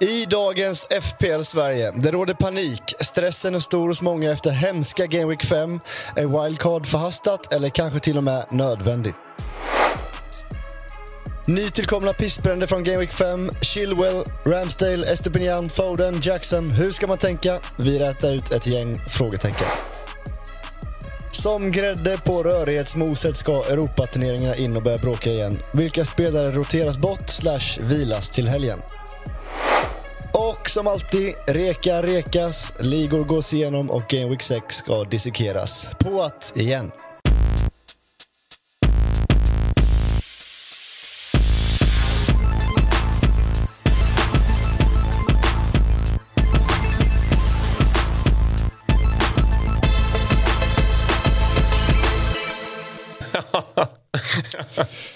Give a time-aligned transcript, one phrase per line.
[0.00, 2.82] I dagens FPL Sverige, det råder panik.
[3.00, 5.80] Stressen är stor hos många efter hemska Game Week 5.
[6.16, 9.14] Är wildcard förhastat eller kanske till och med nödvändigt?
[11.46, 13.50] Nytillkomna pissbränder från Game Week 5.
[13.60, 16.70] Chilwell, Ramsdale, Estepinian, Foden, Jackson.
[16.70, 17.60] Hur ska man tänka?
[17.76, 19.68] Vi rätar ut ett gäng frågetecken.
[21.30, 25.58] Som grädde på rörighetsmoset ska Europaturneringarna in och börja bråka igen.
[25.72, 28.78] Vilka spelare roteras bort slash vilas till helgen?
[30.34, 35.88] Och som alltid, reka rekas, ligor gås igenom och Game Week 6 ska dissekeras.
[36.00, 36.92] På att igen.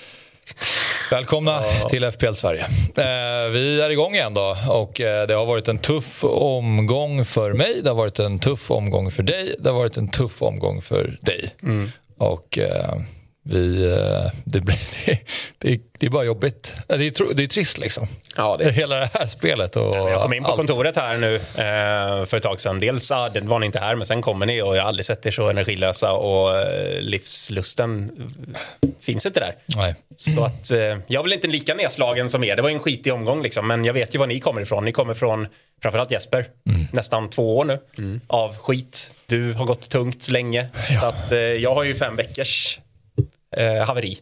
[1.10, 1.88] Välkomna ja.
[1.88, 2.60] till FPL Sverige.
[2.96, 7.52] Eh, vi är igång igen då och eh, det har varit en tuff omgång för
[7.52, 10.82] mig, det har varit en tuff omgång för dig, det har varit en tuff omgång
[10.82, 11.54] för dig.
[11.62, 11.90] Mm.
[12.18, 12.94] Och eh,
[13.50, 15.20] vi, eh, det, blir, det,
[15.58, 16.74] det, det, är bara jobbigt.
[16.86, 18.08] Det är, det är trist liksom.
[18.36, 18.70] Ja, det...
[18.70, 19.76] Hela det här spelet.
[19.76, 20.56] Och ja, jag kom in på allt.
[20.56, 22.80] kontoret här nu eh, för ett tag sedan.
[22.80, 25.26] Dels ah, var ni inte här, men sen kommer ni och jag har aldrig sett
[25.26, 28.12] er så energilösa och eh, livslusten
[29.00, 29.54] finns inte där.
[29.76, 29.94] Nej.
[30.16, 32.56] Så att eh, jag vill inte lika nedslagen som er.
[32.56, 34.84] Det var en skitig omgång liksom, men jag vet ju var ni kommer ifrån.
[34.84, 35.46] Ni kommer från
[35.82, 36.86] framförallt Jesper, mm.
[36.92, 38.20] nästan två år nu mm.
[38.26, 39.14] av skit.
[39.26, 40.68] Du har gått tungt länge.
[40.90, 41.00] Ja.
[41.00, 42.78] Så att eh, jag har ju fem veckors
[43.58, 44.18] eh, haveri.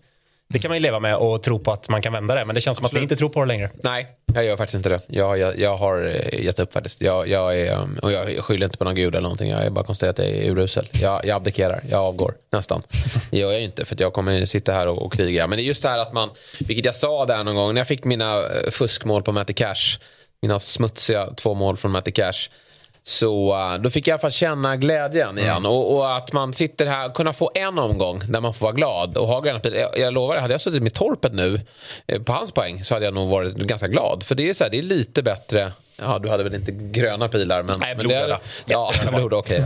[0.48, 2.45] Det kan man ju leva med och tro på att man kan vända det.
[2.45, 3.70] Men det känns som att ni inte tror på det längre.
[3.75, 5.01] Nej, jag gör faktiskt inte det.
[5.06, 7.01] Jag, jag, jag har eh, gett upp faktiskt.
[7.01, 9.51] Jag, jag, är, um, och jag skyller inte på någon gud eller någonting.
[9.51, 10.89] Jag är bara konstaterar att jag är urusel.
[10.92, 11.81] Jag, jag abdikerar.
[11.91, 12.34] Jag avgår.
[12.53, 12.83] Nästan.
[13.31, 15.47] Det gör jag inte för jag kommer sitta här och, och kriga.
[15.47, 17.81] Men det är just det här att man, vilket jag sa där någon gång när
[17.81, 19.98] jag fick mina eh, fuskmål på Matty Cash.
[20.42, 22.48] Mina smutsiga två mål från Matty Cash
[23.09, 25.57] så uh, då fick jag i alla fall känna glädjen igen.
[25.57, 25.71] Mm.
[25.71, 29.17] Och, och, att man sitter här, kunna få en omgång där man får vara glad
[29.17, 31.61] och ha gröna jag, jag lovar, hade jag suttit med Torpet nu
[32.07, 34.23] eh, på hans poäng så hade jag nog varit ganska glad.
[34.23, 37.29] För det är, så här, det är lite bättre Ja, du hade väl inte gröna
[37.29, 37.62] pilar?
[37.62, 38.27] Men, Nej, blodröda.
[38.27, 39.36] Men ja, blodröda.
[39.36, 39.62] Okay.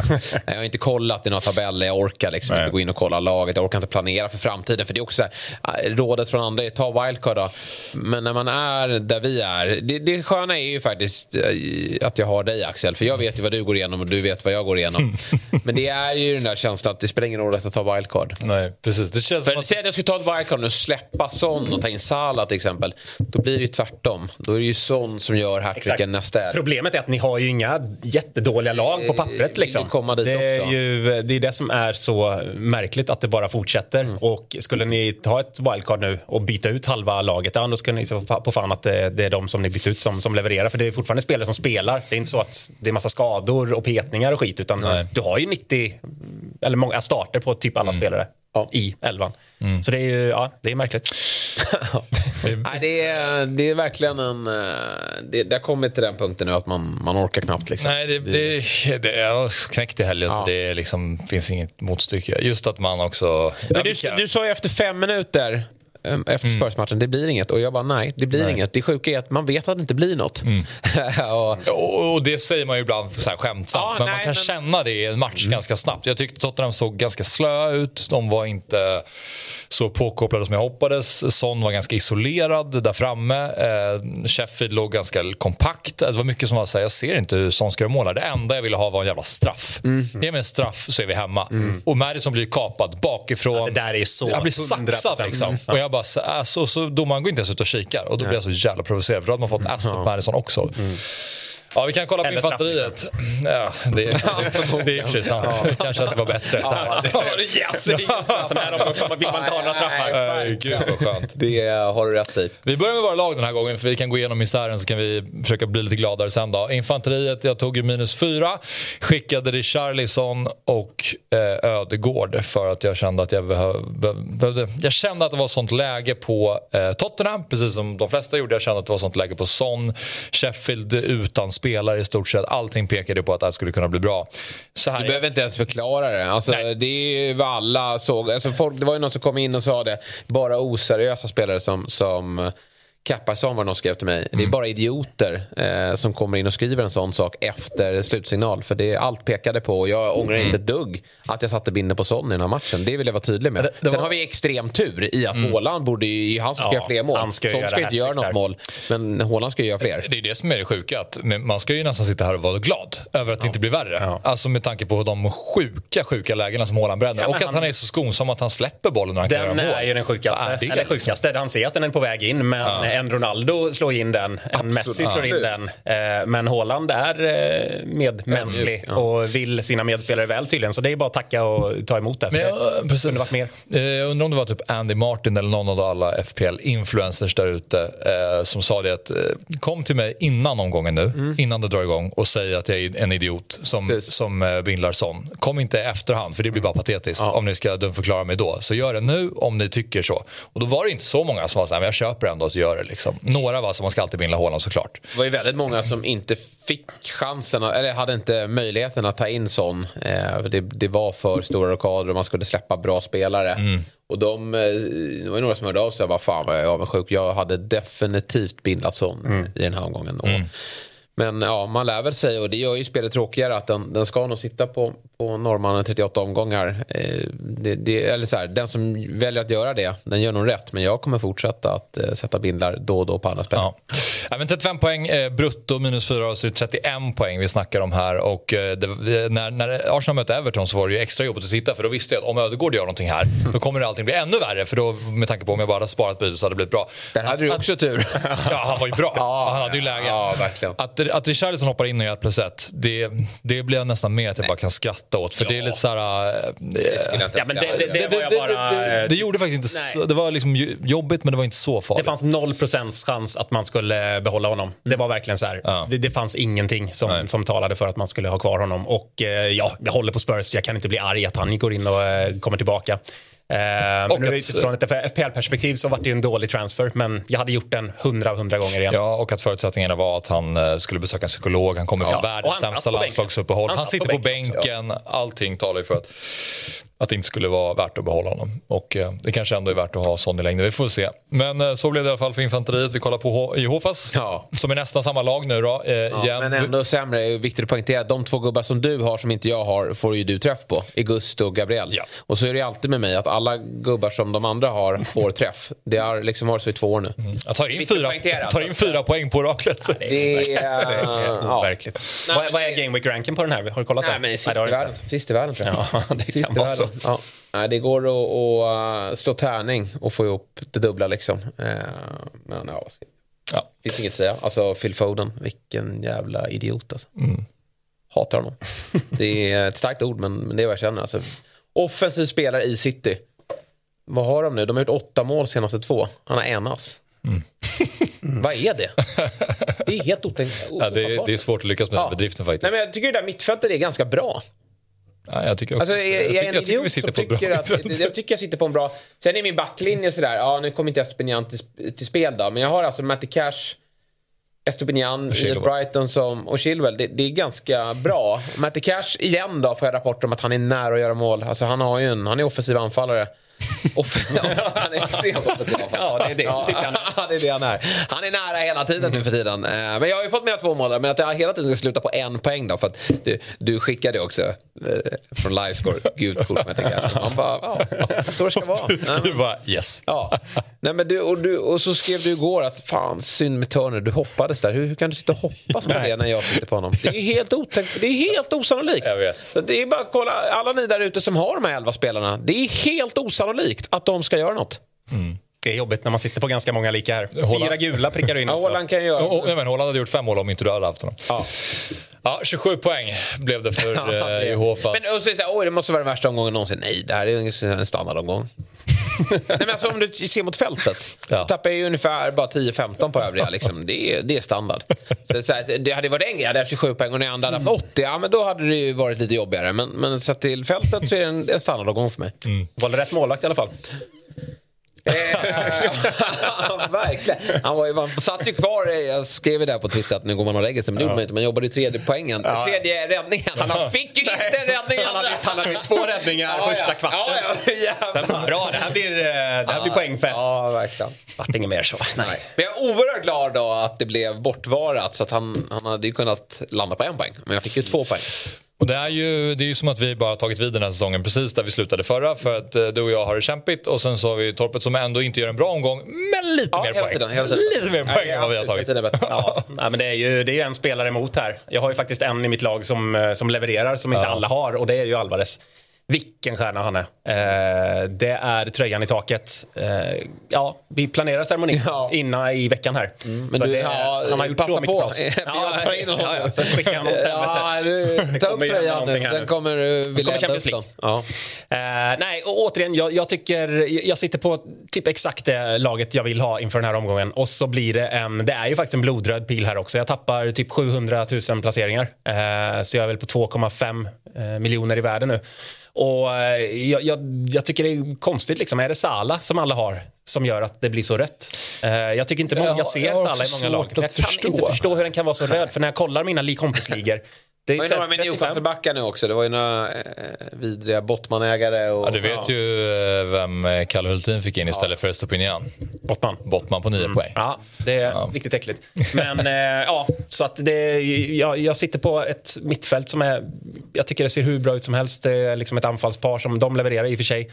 [0.47, 3.21] jag har inte kollat i några tabeller, jag orkar liksom inte gå in och kolla
[3.21, 4.87] laget, jag orkar inte planera för framtiden.
[4.87, 5.29] För det är också så
[5.63, 7.49] här, äh, rådet från andra är ta wildcard då.
[7.95, 12.19] Men när man är där vi är, det, det sköna är ju faktiskt äh, att
[12.19, 14.45] jag har dig Axel, för jag vet ju vad du går igenom och du vet
[14.45, 15.17] vad jag går igenom.
[15.65, 18.35] men det är ju den där känslan att det spelar ingen roll att ta wildcard.
[18.41, 19.11] Nej, precis.
[19.11, 19.67] Det känns för, att...
[19.67, 22.57] Säg att jag skulle ta ett wildcard och släppa Son och ta in Salah till
[22.57, 22.95] exempel.
[23.19, 24.29] Då blir det ju tvärtom.
[24.39, 26.53] Då är det ju Son som gör hattricken nästa.
[26.53, 29.59] Problemet är att ni har ju inga jättedåliga lag på pappret.
[29.59, 29.89] Liksom.
[30.17, 34.01] det, är ju, det är det som är så märkligt att det bara fortsätter.
[34.01, 34.17] Mm.
[34.17, 37.93] Och skulle ni ta ett wildcard nu och byta ut halva laget, ja, då ska
[37.93, 38.15] ni se
[38.45, 40.69] på fan att det, det, är de som ni bytt ut som, som levererar.
[40.69, 42.03] För det är fortfarande spelare som spelar.
[42.09, 44.61] Det är inte så att det är massa skador och petningar och skit.
[44.61, 45.07] Utan Nej.
[45.13, 45.95] du har ju 90,
[46.61, 48.01] eller många starter på typ alla mm.
[48.01, 48.71] spelare ja.
[48.73, 49.33] i elvan.
[49.61, 49.83] Mm.
[49.83, 51.11] Så det är ju ja, det är märkligt.
[52.45, 54.47] Nej, det, är, det är verkligen en...
[54.47, 54.53] Eh,
[55.31, 57.71] det, det har kommit till den punkten nu att man, man orkar knappt.
[57.71, 57.91] Liksom.
[57.91, 60.41] Nej, det, det, det, jag har knäckt i helgen ja.
[60.41, 62.39] så det liksom, finns inget motstycke.
[62.41, 63.53] Just att man också...
[63.69, 65.65] Du, du sa ju efter fem minuter
[66.27, 66.61] efter mm.
[66.61, 66.99] Spurs-matchen.
[66.99, 67.51] Det blir inget.
[67.51, 68.53] Och jag bara, nej, det blir nej.
[68.53, 68.73] inget.
[68.73, 70.43] Det sjuka är att man vet att det inte blir något.
[70.43, 70.65] Mm.
[71.33, 72.13] och...
[72.15, 72.23] och...
[72.23, 73.85] det säger man ju ibland för så här skämtsamt.
[73.85, 74.35] Ja, men nej, man kan men...
[74.35, 75.51] känna det i en match mm.
[75.51, 76.07] ganska snabbt.
[76.07, 78.07] Jag tyckte Tottenham såg ganska slöa ut.
[78.11, 79.03] De var inte
[79.73, 81.37] så påkopplade som jag hoppades.
[81.37, 83.45] Son var ganska isolerad där framme.
[83.45, 85.99] Eh, Sheffield låg ganska kompakt.
[85.99, 88.15] Det var mycket som var så här, jag ser inte hur Son ska göra mål.
[88.15, 89.81] Det enda jag ville ha var en jävla straff.
[89.85, 90.09] Mm.
[90.23, 91.49] Ge mig en straff så är vi hemma.
[91.51, 91.83] Mm.
[91.85, 93.57] Och Madison blir kapad bakifrån.
[93.57, 95.49] Ja, det där är så Jag blir saxad liksom.
[95.49, 95.61] Mm.
[95.67, 98.05] Och jag bara, alltså, så domaren går inte ens ut och kikar.
[98.09, 99.23] Och då blir jag så jävla provocerad.
[99.23, 99.73] För då hade man fått mm.
[99.73, 100.71] Asset Madison också.
[100.79, 100.97] Mm.
[101.75, 103.13] Ja, vi kan kolla på infanteriet.
[103.45, 104.13] Ja, det, det,
[104.85, 105.47] det är sant.
[105.65, 105.75] Ja.
[105.79, 106.59] Kanske att det var bättre.
[106.63, 110.47] Ja, det, yes, det är ingen som är vill man inte ha några straffar.
[110.61, 111.33] Gud vad skönt.
[111.35, 112.51] Det har du rätt i.
[112.63, 114.87] Vi börjar med våra lag den här gången för vi kan gå igenom misären så
[114.87, 116.69] kan vi försöka bli lite gladare sen då.
[116.71, 118.59] Infanteriet, jag tog ju minus fyra.
[119.01, 124.69] Skickade Richarlison och eh, Ödegård för att jag kände att jag behövde...
[124.83, 128.55] Jag kände att det var sånt läge på eh, Tottenham, precis som de flesta gjorde.
[128.55, 129.95] Jag kände att det var sånt läge på Son.
[130.33, 132.45] Sheffield utan spelare i stort sett.
[132.45, 134.29] Allting pekade på att det här skulle kunna bli bra.
[134.75, 136.31] Så här, du behöver inte ens förklara det.
[136.31, 138.31] Alltså, det är vad alla såg.
[138.31, 139.99] Alltså, folk, det var ju någon som kom in och sa det.
[140.27, 142.53] Bara oseriösa spelare som, som
[143.03, 144.29] Kapparsson var någon skrev till mig.
[144.31, 144.51] Det är mm.
[144.51, 148.63] bara idioter eh, som kommer in och skriver en sån sak efter slutsignal.
[148.63, 150.47] För det allt pekade på och jag ångrar mm.
[150.47, 152.85] inte ett dugg att jag satte binden på Son i den här matchen.
[152.85, 153.63] Det vill jag vara tydlig med.
[153.63, 154.03] Det, det Sen var...
[154.03, 155.53] har vi extrem tur i att mm.
[155.53, 157.19] Haaland borde ju, han ska ja, göra fler mål.
[157.19, 158.57] Han ska, ska inte göra något mål.
[158.89, 160.07] Men Haaland ska ju göra fler.
[160.09, 161.01] Det är det som är det sjuka.
[161.01, 163.43] Att man ska ju nästan sitta här och vara glad över att ja.
[163.43, 163.99] det inte blir värre.
[164.01, 164.21] Ja.
[164.25, 167.29] Alltså med tanke på de sjuka, sjuka lägena som Haaland bränner.
[167.29, 167.55] och att han...
[167.55, 169.75] han är så skonsam att han släpper bollen när han den kan göra mål.
[169.75, 170.45] Den är ju den sjukaste.
[170.45, 171.33] Ja, det är Eller sjukaste.
[171.35, 172.90] Han ser att den är på väg in men.
[172.91, 174.75] En Ronaldo slår in den, en Absolut.
[174.75, 175.63] Messi slår in den.
[175.69, 178.95] Eh, men Haaland är eh, medmänsklig ja.
[178.95, 180.75] och vill sina medspelare väl tydligen.
[180.75, 182.29] Så det är bara att tacka och ta emot det.
[182.31, 183.19] Men, ja, precis.
[183.19, 183.49] Varit mer.
[183.73, 187.47] Eh, jag undrar om det var typ Andy Martin eller någon av alla FPL-influencers där
[187.47, 187.91] ute
[188.45, 189.11] som sa det att
[189.61, 191.35] kom till mig innan omgången nu, mm.
[191.39, 195.31] innan det drar igång och säg att jag är en idiot som, som Bin Larsson.
[195.39, 198.59] Kom inte efterhand för det blir bara patetiskt om ni ska dumförklara mig då.
[198.61, 200.23] Så gör det nu om ni tycker så.
[200.53, 202.47] Och då var det inte så många som var så här, men jag köper ändå
[202.47, 202.80] att göra det.
[202.85, 203.19] Liksom.
[203.21, 205.01] Några var som man ska alltid vinna Håland såklart.
[205.03, 206.37] Det var ju väldigt många som inte
[206.67, 209.87] fick chansen, eller hade inte möjligheten att ta in sån.
[210.03, 213.53] Eh, det, det var för stora rockader och man skulle släppa bra spelare.
[213.53, 213.81] Mm.
[214.09, 214.61] Och de, eh,
[215.25, 217.11] det var några som hörde av sig och bara fan vad jag är avundsjuk.
[217.11, 219.47] Jag hade definitivt bindat sån mm.
[219.55, 220.21] i den här omgången.
[220.25, 220.43] Mm.
[221.15, 224.07] Men ja, man lär väl sig och det gör ju spelet tråkigare att den, den
[224.07, 226.85] ska nog sitta på, på norrmannen 38 omgångar.
[226.89, 230.49] Eh, det, det, eller så här, den som väljer att göra det, den gör nog
[230.49, 230.73] rätt.
[230.73, 233.59] Men jag kommer fortsätta att eh, sätta bindlar då och då på andra spel.
[233.59, 233.77] Ja.
[234.31, 237.81] Ja, men 35 poäng eh, brutto, minus 4, så det är 31 poäng vi snackar
[237.81, 238.17] om här.
[238.17, 238.87] Och, eh, det,
[239.33, 241.89] när, när Arsenal mötte Everton så var det ju extra jobbigt att sitta för då
[241.89, 244.67] visste jag att om Ödegård gör någonting här då kommer det allting bli ännu värre.
[244.67, 246.71] För då, med tanke på om jag bara hade sparat bytet så hade det blivit
[246.71, 246.89] bra.
[247.15, 248.07] Där hade du också tur.
[248.51, 249.13] ja, han var ju bra.
[249.17, 250.07] Ja, han hade ju lägen.
[250.07, 250.75] Ja, verkligen.
[250.79, 253.11] Att, att Richarlison hoppar in och gör 1 plus 1, det,
[253.43, 255.35] det blir jag nästan mer att jag bara kan skratta åt.
[255.35, 255.51] För ja.
[255.51, 255.97] det är lite så här...
[255.97, 256.51] Äh,
[257.35, 260.15] ja, men det, det, det, det, var bara, det, det, gjorde faktiskt inte så, Det
[260.15, 262.05] var liksom jobbigt men det var inte så farligt.
[262.05, 262.55] Det fanns 0
[263.07, 264.73] chans att man skulle behålla honom.
[264.83, 265.61] Det var verkligen så här.
[265.65, 265.87] Ja.
[265.91, 268.89] Det, det, fanns ingenting som, som talade för att man skulle ha kvar honom.
[268.89, 270.55] Och eh, ja, jag håller på Spurs.
[270.55, 272.99] Jag kan inte bli arg att han går in och eh, kommer tillbaka.
[273.51, 277.39] Eh, men nu, från ett FPL-perspektiv så var det ju en dålig transfer men jag
[277.39, 278.95] hade gjort den hundra hundra gånger igen.
[278.95, 281.77] Ja, och att förutsättningarna var att han eh, skulle besöka en psykolog.
[281.77, 283.69] Han kommer från ja, världens sämsta landslagsuppehåll.
[283.69, 284.55] Han, han sitter på bänken.
[284.55, 284.93] bänken.
[285.05, 286.13] Allting talar ju för att
[287.01, 288.61] att det inte skulle vara värt att behålla honom.
[288.67, 290.65] Och eh, det kanske ändå är värt att ha sån i längden.
[290.65, 291.09] Vi får se.
[291.31, 292.93] Men eh, så blev det i alla fall för infanteriet.
[292.93, 294.49] Vi kollar på i Hofas ja.
[294.53, 295.83] som är nästan samma lag nu då.
[295.87, 297.39] Eh, ja, men ändå sämre.
[297.39, 298.05] Viktigt att poängtera.
[298.05, 300.85] De två gubbar som du har som inte jag har får ju du träff på.
[300.97, 301.89] Augusto och Gabriel.
[301.93, 302.05] Ja.
[302.19, 305.31] Och så är det alltid med mig att alla gubbar som de andra har får
[305.31, 305.73] träff.
[305.85, 307.13] Det har liksom varit så i två år nu.
[307.19, 307.37] Mm.
[307.47, 309.91] Jag tar in, fyra, tar in fyra poäng på oraklet.
[309.99, 311.99] Det är, det är overkligt.
[312.29, 312.35] Ja.
[312.35, 313.71] Vad, vad är Game Week ranken på den här?
[313.71, 314.21] Har du kollat Nej, den?
[315.09, 315.87] Sist i världen tror jag.
[315.93, 316.90] Ja, det kan vara så.
[317.05, 317.21] Ja.
[317.69, 321.39] Det går att, att, slå tärning och få ihop det dubbla liksom.
[321.39, 321.67] Eh,
[322.45, 322.89] men ja,
[323.53, 323.71] ja.
[323.83, 324.37] finns inget att säga.
[324.41, 327.09] Alltså Phil Foden, vilken jävla idiot alltså.
[327.17, 327.45] Mm.
[328.15, 328.55] Hatar honom.
[329.11, 331.01] det är ett starkt ord men, det är vad jag känner.
[331.01, 331.21] Alltså.
[331.73, 333.19] Offensiv spelare i City.
[334.05, 334.67] Vad har de nu?
[334.67, 336.09] De har gjort åtta mål senaste två.
[336.25, 337.01] Han har en ass.
[337.25, 337.43] Mm.
[338.43, 338.91] Vad är det?
[339.87, 340.69] Det är helt otänkbart.
[340.71, 342.03] Ja, det, är, det är svårt att lyckas med ja.
[342.03, 342.63] den bedriften faktiskt.
[342.63, 344.43] Nej, men jag tycker det där mittfältet är ganska bra.
[345.33, 347.99] Ja, jag tycker också alltså, jag, jag, jag, jag, tycker vi sitter på tycker att,
[347.99, 348.93] Jag tycker jag sitter på en bra...
[349.23, 351.59] Sen är min backlinje sådär, ja nu kommer inte Estopinian till,
[351.93, 353.75] till spel då, men jag har alltså Matty Cash,
[354.69, 355.29] Estopinian,
[355.65, 356.97] Brighton som, och Chilwell.
[356.97, 358.41] Det, det, är ganska bra.
[358.57, 361.43] Matty Cash igen då får jag rapporter om att han är nära att göra mål.
[361.43, 363.27] Alltså han har ju en, han är offensiv anfallare.
[364.75, 366.43] han är extremt offensiv Ja, det är det.
[367.17, 368.07] Ja, det är det han är.
[368.09, 369.65] Han är nära hela tiden nu för tiden.
[369.65, 371.77] Eh, men jag har ju fått mina två mål men att jag hela tiden ska
[371.77, 372.79] sluta på en poäng då.
[372.79, 374.55] För att du, du skickade också eh,
[375.37, 376.67] från livescore, gult kort.
[376.67, 378.79] Men jag man bara, ja, så det ska vara.
[379.23, 380.03] Du bara, yes.
[380.07, 380.39] Ja.
[380.81, 384.01] Nej, men du, och, du, och så skrev du igår att fan synd med Turner,
[384.01, 384.73] du hoppades där.
[384.73, 386.93] Hur, hur kan du sitta och hoppas på det när jag sitter på honom?
[387.03, 389.07] Det är helt, otänkt, det är helt osannolikt.
[389.07, 389.45] Jag vet.
[389.45, 391.93] Så det är bara att kolla, alla ni där ute som har de här elva
[391.93, 392.37] spelarna.
[392.37, 393.50] Det är helt osannolikt
[393.91, 394.81] att de ska göra något.
[395.13, 395.39] Mm.
[395.63, 397.29] Det är jobbigt när man sitter på ganska många lika här.
[397.59, 398.69] Fyra gula prickar du in också.
[398.69, 399.27] Håland kan göra.
[399.27, 401.17] Oh, men Håland hade gjort fem mål om inte du hade haft honom.
[401.29, 401.45] Ja.
[402.23, 403.07] Ja, 27 poäng
[403.39, 404.85] blev det för ja, eh, Hofas.
[404.85, 406.79] Men och så säger oj det måste vara den värsta omgången någonsin.
[406.81, 408.49] Nej, det här är en standardomgång.
[409.31, 410.97] Nej, men alltså, om du ser mot fältet.
[411.29, 411.45] Ja.
[411.45, 413.51] tappar ju ungefär bara 10-15 på övriga.
[413.51, 413.87] Liksom.
[413.87, 414.83] Det, är, det är standard.
[415.33, 417.57] Så, så här, det hade varit en grej, hade 27 poäng och den andra hade
[417.57, 418.03] haft 80.
[418.03, 419.73] Ja, men då hade det ju varit lite jobbigare.
[419.73, 422.33] Men, men sett till fältet så är det en, en standardomgång för mig.
[422.45, 422.69] Mm.
[422.75, 423.69] Valde rätt målvakt i alla fall.
[425.05, 427.41] Ja, verkligen.
[427.63, 430.45] Han, var, han satt ju kvar, jag skrev det där på Twitter att nu går
[430.45, 431.35] man och lägger sig, men det gjorde man inte.
[431.35, 432.65] Man jobbade i tredje poängen, ja.
[432.65, 433.51] tredje räddningen.
[433.57, 434.99] Han fick ju inte en räddning.
[435.07, 437.19] Han hade, han hade två räddningar ja, första kvarten.
[437.67, 439.25] Ja, ja, Sen, bra, det här blir, eh,
[439.67, 440.35] det här blir poängfest.
[440.37, 441.13] Ja, verkligen.
[441.37, 441.97] Vart inget mer så.
[442.17, 442.41] Nej.
[442.57, 446.07] Men jag är oerhört glad då att det blev bortvarat, så att han, han hade
[446.07, 447.33] ju kunnat landa på en poäng.
[447.45, 448.21] Men jag fick ju två poäng.
[448.81, 450.91] Och det är ju det är ju som att vi bara tagit vid den här
[450.91, 453.87] säsongen precis där vi slutade förra för att eh, du och jag har det kämpigt
[453.87, 456.69] och sen så har vi Torpet som ändå inte gör en bra omgång men lite
[456.73, 457.13] ja, mer poäng.
[457.13, 458.89] Tiden, lite mer poäng än vad vi har tagit.
[459.21, 461.59] ja, men det är ju det är en spelare emot här.
[461.69, 464.49] Jag har ju faktiskt en i mitt lag som, eh, som levererar som inte alla
[464.49, 465.59] har och det är ju Alvarez.
[466.11, 467.01] Vilken stjärna han är.
[467.25, 469.67] Eh, det är tröjan i taket.
[469.75, 469.87] Eh,
[470.49, 472.11] ja, vi planerar ceremonin ja.
[472.13, 473.11] innan i veckan här.
[473.25, 475.21] Mm, men du, ja, han har gjort så mycket för oss.
[475.47, 477.13] ja, ja, ja, sen skickar han åt
[477.85, 478.39] helvete.
[478.41, 479.77] ta upp tröjan nu, sen kommer
[480.15, 480.85] vi kommer Champions League.
[481.03, 481.23] Ja.
[481.73, 483.69] Uh, nej, och återigen, jag, jag, tycker,
[484.09, 487.33] jag sitter på typ exakt det laget jag vill ha inför den här omgången.
[487.33, 489.99] Och så blir det en, det är ju faktiskt en blodröd pil här också.
[489.99, 492.03] Jag tappar typ 700 000 placeringar.
[492.03, 494.11] Uh, så jag är väl på 2,5 uh,
[494.61, 495.41] miljoner i världen nu.
[495.93, 497.19] Och eh, jag, jag,
[497.49, 498.81] jag, tycker det är konstigt, liksom.
[498.81, 501.57] är det Sala som alla har som gör att det blir så rött?
[501.85, 503.87] Uh, jag tycker inte många, jag ser Sala i många lag.
[503.95, 504.49] Jag kan förstå.
[504.49, 507.21] inte förstå hur den kan vara så röd, för när jag kollar mina kompisligor
[507.73, 509.29] det var ju några med Newcastle-backar nu också.
[509.29, 509.95] Det var ju några eh,
[510.53, 511.91] vidriga Bottman-ägare.
[511.91, 512.45] Och, ja, du vet ja.
[512.49, 514.97] ju eh, vem eh, Kalle Hultin fick in istället ja.
[514.97, 515.65] för Estopinian.
[516.03, 516.37] Bottman.
[516.45, 517.15] Bottman på nio mm.
[517.15, 517.33] poäng.
[517.35, 518.31] Ja, det är ja.
[518.35, 518.83] riktigt äckligt.
[519.15, 521.01] Men eh, ja, så att det,
[521.37, 523.43] jag, jag sitter på ett mittfält som är...
[523.93, 525.23] Jag tycker det ser hur bra ut som helst.
[525.23, 527.51] Det är liksom ett anfallspar som de levererar i och för sig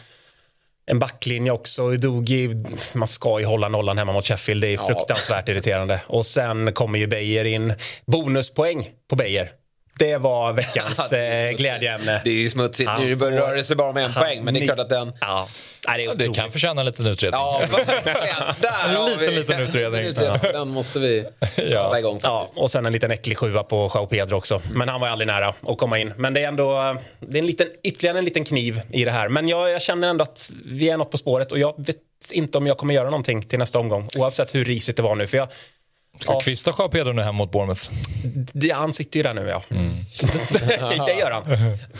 [0.87, 1.91] en backlinje också.
[1.91, 2.49] Udogi,
[2.95, 4.61] man ska ju hålla nollan hemma mot Sheffield.
[4.61, 6.01] Det är fruktansvärt irriterande.
[6.07, 7.73] Och sen kommer ju Beijer in.
[8.05, 9.51] Bonuspoäng på Beijer
[9.99, 12.21] det var veckans eh, glädjeämne.
[12.23, 12.89] Det är ju smutsigt.
[12.99, 15.13] nu börjar det röra sig bara om en poäng, men det är klart att den...
[15.21, 15.47] Ja.
[15.87, 17.39] Nej, det, det kan förtjäna en liten utredning.
[17.41, 17.61] Ja,
[18.61, 20.13] Där en liten, liten utredning.
[20.15, 20.37] Ja.
[20.51, 21.25] Den måste vi
[21.55, 21.99] ja.
[21.99, 22.19] igång.
[22.23, 24.61] Ja, och sen en liten äcklig sjua på Jao Pedro också.
[24.73, 26.13] Men han var aldrig nära att komma in.
[26.17, 29.29] Men det är ändå det är en liten, ytterligare en liten kniv i det här.
[29.29, 31.97] Men jag, jag känner ändå att vi är något på spåret och jag vet
[32.31, 34.09] inte om jag kommer göra någonting till nästa omgång.
[34.17, 35.27] Oavsett hur risigt det var nu.
[35.27, 35.47] För jag,
[36.19, 36.39] Ska ja.
[36.39, 37.89] Kvista Pedro nu hem mot Bournemouth?
[38.53, 39.61] Det, han sitter ju där nu, ja.
[39.69, 39.93] Mm.
[41.05, 41.43] det gör han.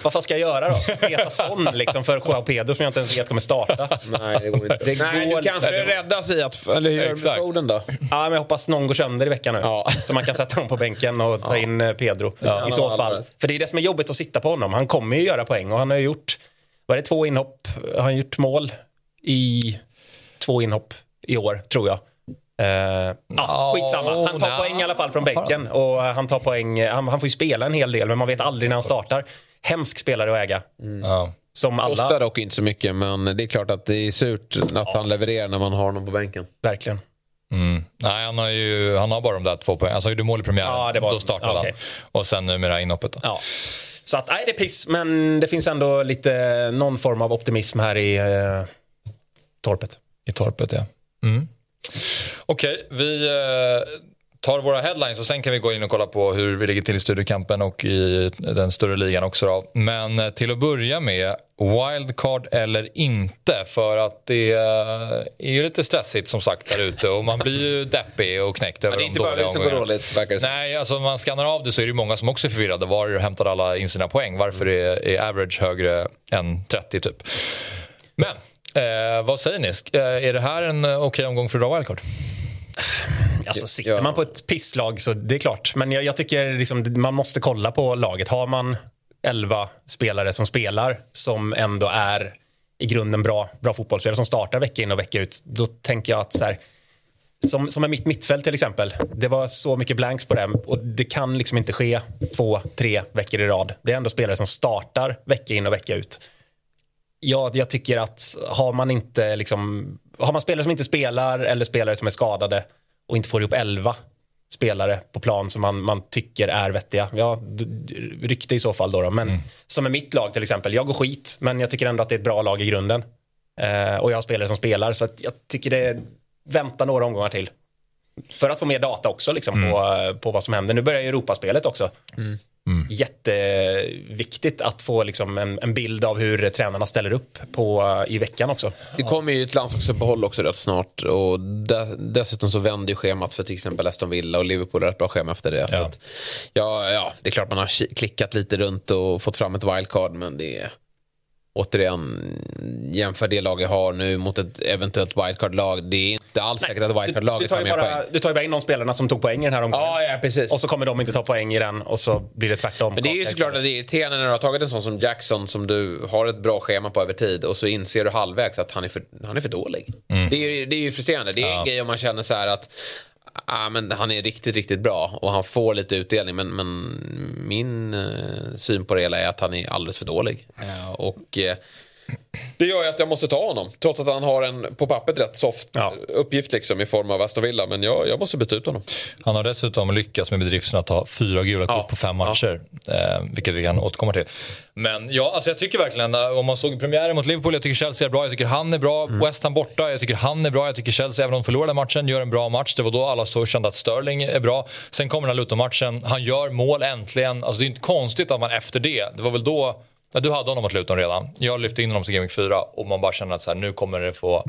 [0.04, 0.76] Vad fan ska jag göra då?
[1.08, 3.90] Peta sån liksom för Joao Pedro som jag inte ens vet kommer starta?
[4.20, 4.86] Nej, det går inte.
[4.86, 6.68] Det Nej, går du kanske det räddas i att...
[6.68, 7.84] Eller hur gör du med Foden då?
[8.12, 9.62] Ja, men jag hoppas någon går sönder i veckan nu.
[9.62, 9.92] Ja.
[10.04, 12.34] Så man kan sätta honom på bänken och ta in eh, Pedro.
[12.40, 12.68] Ja.
[12.68, 13.24] I så fall.
[13.42, 14.74] För det är det som är jobbigt att sitta på honom.
[14.74, 16.38] Han kommer ju göra poäng och han har gjort...
[16.86, 17.68] Var det två inhopp?
[17.96, 18.72] Har han gjort mål
[19.24, 19.80] i
[20.40, 20.94] två inhopp
[21.28, 22.00] i år, tror jag.
[22.62, 24.28] Uh, ah, skitsamma.
[24.28, 25.68] Han tar poäng i alla fall från bänken.
[25.68, 28.42] Och han, tar poäng, han, han, får ju spela en hel del, men man vet
[28.42, 29.26] aldrig när han startar.
[29.62, 30.62] Hemsk spelare att äga.
[30.82, 31.32] Mm.
[31.54, 32.04] Som alla...
[32.04, 34.92] Kostar dock inte så mycket, men det är klart att det är surt att ja.
[34.94, 36.48] han levererar när man har honom på bänken.
[36.62, 37.00] Verkligen.
[37.52, 37.86] Mm.
[37.98, 39.96] Nej, han har ju han har bara de där två poängen.
[39.96, 41.12] Alltså, gjorde mål i premiären, ja, det var...
[41.12, 41.72] då startade okay.
[41.72, 41.80] han.
[42.12, 43.12] Och sen numera inhoppet.
[43.12, 43.20] Då.
[43.24, 43.40] Ja.
[44.04, 46.32] Så att, nej, det är piss, men det finns ändå lite,
[46.74, 48.24] någon form av optimism här i eh,
[49.62, 49.98] torpet.
[50.30, 50.86] I torpet, ja.
[51.24, 51.48] Mm.
[52.50, 53.84] Okej, okay, vi eh,
[54.40, 56.82] tar våra headlines och sen kan vi gå in och kolla på hur vi ligger
[56.82, 59.46] till i studiekampen och i den större ligan också.
[59.46, 59.64] Då.
[59.74, 63.54] Men eh, till att börja med, wildcard eller inte?
[63.66, 64.60] För att det eh,
[65.38, 68.84] är ju lite stressigt som sagt där ute och man blir ju deppig och knäckt
[68.84, 69.36] över de dåliga omgångarna.
[69.36, 71.72] Det är inte bara vi som går dåligt, Nej, alltså om man skannar av det
[71.72, 72.86] så är det många som också är förvirrade.
[72.86, 74.38] Var hämtar alla in sina poäng?
[74.38, 77.24] Varför är, är average högre än 30 typ?
[78.16, 78.36] Men
[78.78, 79.68] Eh, vad säger ni?
[79.68, 82.00] Eh, är det här en okej okay omgång för att dra wildcard?
[83.48, 84.02] Alltså, sitter ja.
[84.02, 85.76] man på ett pisslag så det är klart.
[85.76, 88.28] Men jag, jag tycker liksom, man måste kolla på laget.
[88.28, 88.76] Har man
[89.28, 92.34] 11 spelare som spelar som ändå är
[92.80, 95.42] i grunden bra, bra fotbollsspelare som startar vecka in och vecka ut.
[95.44, 96.58] Då tänker jag att så här,
[97.48, 98.94] som, som är mitt mittfält till exempel.
[99.16, 102.00] Det var så mycket blanks på det och det kan liksom inte ske
[102.36, 103.74] två, tre veckor i rad.
[103.82, 106.30] Det är ändå spelare som startar vecka in och vecka ut.
[107.20, 109.88] Ja, jag tycker att har man inte liksom,
[110.26, 112.64] har man spelare som inte spelar eller spelare som är skadade
[113.08, 113.96] och inte får ihop 11
[114.50, 117.10] spelare på plan som man, man tycker är vettiga.
[117.14, 117.42] Ja,
[118.22, 119.02] rykte i så fall då.
[119.02, 119.12] då.
[119.12, 119.42] Men mm.
[119.68, 120.74] som är mitt lag till exempel.
[120.74, 123.04] Jag går skit, men jag tycker ändå att det är ett bra lag i grunden.
[123.60, 126.02] Eh, och jag har spelare som spelar, så jag tycker det är
[126.50, 127.50] vänta några omgångar till.
[128.30, 129.72] För att få mer data också liksom, mm.
[129.72, 130.74] på, på vad som händer.
[130.74, 131.90] Nu börjar ju Europaspelet också.
[132.18, 132.38] Mm.
[132.68, 132.88] Mm.
[132.90, 138.50] Jätteviktigt att få liksom en, en, bild av hur tränarna ställer upp på, i veckan
[138.50, 138.72] också.
[138.98, 143.34] Det kommer ju ett landslagsuppehåll också rätt snart och de, dessutom så vänder ju schemat
[143.34, 145.68] för till exempel Aston Villa och Liverpool har ett bra schema efter det.
[145.72, 145.86] Ja.
[145.86, 146.00] Att,
[146.54, 150.14] ja, ja, det är klart man har klickat lite runt och fått fram ett wildcard
[150.14, 150.72] men det är
[151.58, 152.22] återigen,
[152.92, 155.84] jämför det lag jag har nu mot ett eventuellt wildcard-lag.
[155.84, 158.04] Det är inte alls säkert att wildcard-laget tar mer poäng.
[158.12, 159.88] Du tar ju bara in de spelarna som tog poäng i den här omgången.
[159.88, 160.52] Ja, ja, precis.
[160.52, 162.94] Och så kommer de inte ta poäng i den och så blir det tvärtom.
[162.94, 164.82] Men det är ju såklart att det är irriterande när du har tagit en sån
[164.82, 168.10] som Jackson som du har ett bra schema på över tid och så inser du
[168.10, 169.94] halvvägs att han är för, han är för dålig.
[170.10, 170.30] Mm.
[170.30, 171.32] Det, är, det är ju frustrerande.
[171.32, 171.60] Det är ja.
[171.60, 172.70] en grej om man känner så här att
[173.46, 176.36] ah, men han är riktigt, riktigt bra och han får lite utdelning.
[176.36, 177.02] Men, men
[177.48, 180.48] min eh, syn på det hela är att han är alldeles för dålig.
[180.62, 181.58] Eh, och eh,
[182.58, 183.70] det gör ju att jag måste ta honom.
[183.80, 185.94] Trots att han har en på pappret rätt soft ja.
[186.08, 187.66] uppgift liksom, i form av Aston Villa.
[187.66, 188.82] Men jag, jag måste byta ut honom.
[189.22, 191.88] Han har dessutom lyckats med bedriften att ta fyra gula kort ja.
[191.90, 192.62] på fem matcher.
[192.86, 192.94] Ja.
[192.94, 194.26] Eh, vilket vi kan återkomma till.
[194.74, 197.76] Men ja, alltså jag tycker verkligen, eh, om man såg premiären mot Liverpool, jag tycker
[197.76, 199.04] Chelsea är bra, jag tycker han är bra.
[199.08, 199.20] Mm.
[199.20, 200.66] West Ham borta, jag tycker han är bra.
[200.66, 202.76] Jag tycker Chelsea, även om de förlorade matchen, gör en bra match.
[202.76, 204.68] Det var då alla stod och kände att Sterling är bra.
[204.92, 207.44] Sen kommer den här Luton-matchen, han gör mål äntligen.
[207.44, 209.82] Alltså det är inte konstigt att man efter det, det var väl då
[210.14, 211.30] Ja, du hade honom mot Luton redan.
[211.40, 213.74] Jag lyfte in honom till Gaming 4 och man bara känner att så här, nu
[213.74, 214.44] kommer det få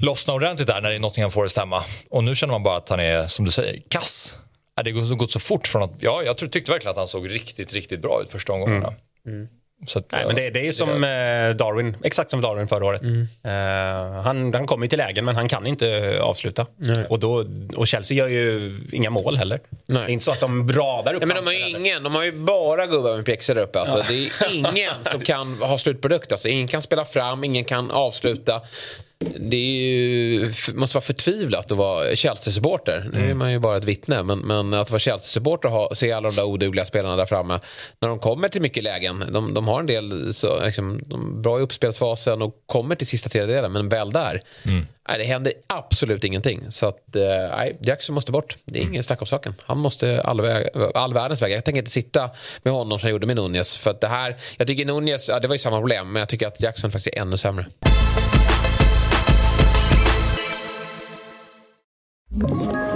[0.00, 1.84] lossna ordentligt där när det är Nottingham Forest hemma.
[2.10, 4.36] Och nu känner man bara att han är, som du säger, kass.
[4.84, 7.72] Det har gått så fort från att, ja, jag tyckte verkligen att han såg riktigt,
[7.72, 8.94] riktigt bra ut första omgångarna.
[9.26, 9.38] Mm.
[9.38, 9.48] Mm.
[9.96, 11.08] Att, Nej, men det, det är som det...
[11.08, 13.02] Eh, Darwin, exakt som Darwin förra året.
[13.02, 13.20] Mm.
[13.20, 16.66] Uh, han, han kommer till lägen men han kan inte avsluta.
[17.08, 17.44] Och, då,
[17.76, 19.60] och Chelsea gör ju inga mål heller.
[19.86, 20.02] Nej.
[20.02, 22.14] Det är inte så att de radar upp Nej, men de har ju ingen, de
[22.14, 23.80] har ju bara gubbar med pjäxor där uppe.
[23.80, 23.96] Alltså.
[23.96, 24.04] Ja.
[24.08, 26.32] Det är ingen som kan ha slutprodukt.
[26.32, 26.48] Alltså.
[26.48, 28.62] Ingen kan spela fram, ingen kan avsluta
[29.18, 33.10] det ju, måste vara förtvivlat att vara Chelsea-supporter.
[33.12, 33.38] Nu är mm.
[33.38, 34.22] man ju bara ett vittne.
[34.22, 37.60] Men, men att vara Chelsea-supporter och se alla de där odugliga spelarna där framme.
[38.00, 39.24] När de kommer till mycket lägen.
[39.32, 43.28] De, de har en del så, liksom, de bra i uppspelsfasen och kommer till sista
[43.28, 43.72] tredjedelen.
[43.72, 44.40] Men väl där.
[44.64, 44.86] Mm.
[45.08, 46.70] Nej, det händer absolut ingenting.
[46.70, 47.22] Så att, eh,
[47.56, 48.56] nej, Jackson måste bort.
[48.64, 48.92] Det är mm.
[48.92, 49.54] ingen snack om saken.
[49.62, 51.52] Han måste all, väg, all världens väg.
[51.52, 52.30] Jag tänker inte sitta
[52.62, 53.76] med honom som jag gjorde med Nunez.
[53.76, 56.12] För att det här, jag tycker Nunez, ja, det var ju samma problem.
[56.12, 57.66] Men jag tycker att Jackson faktiskt är ännu sämre.
[62.44, 62.95] Ett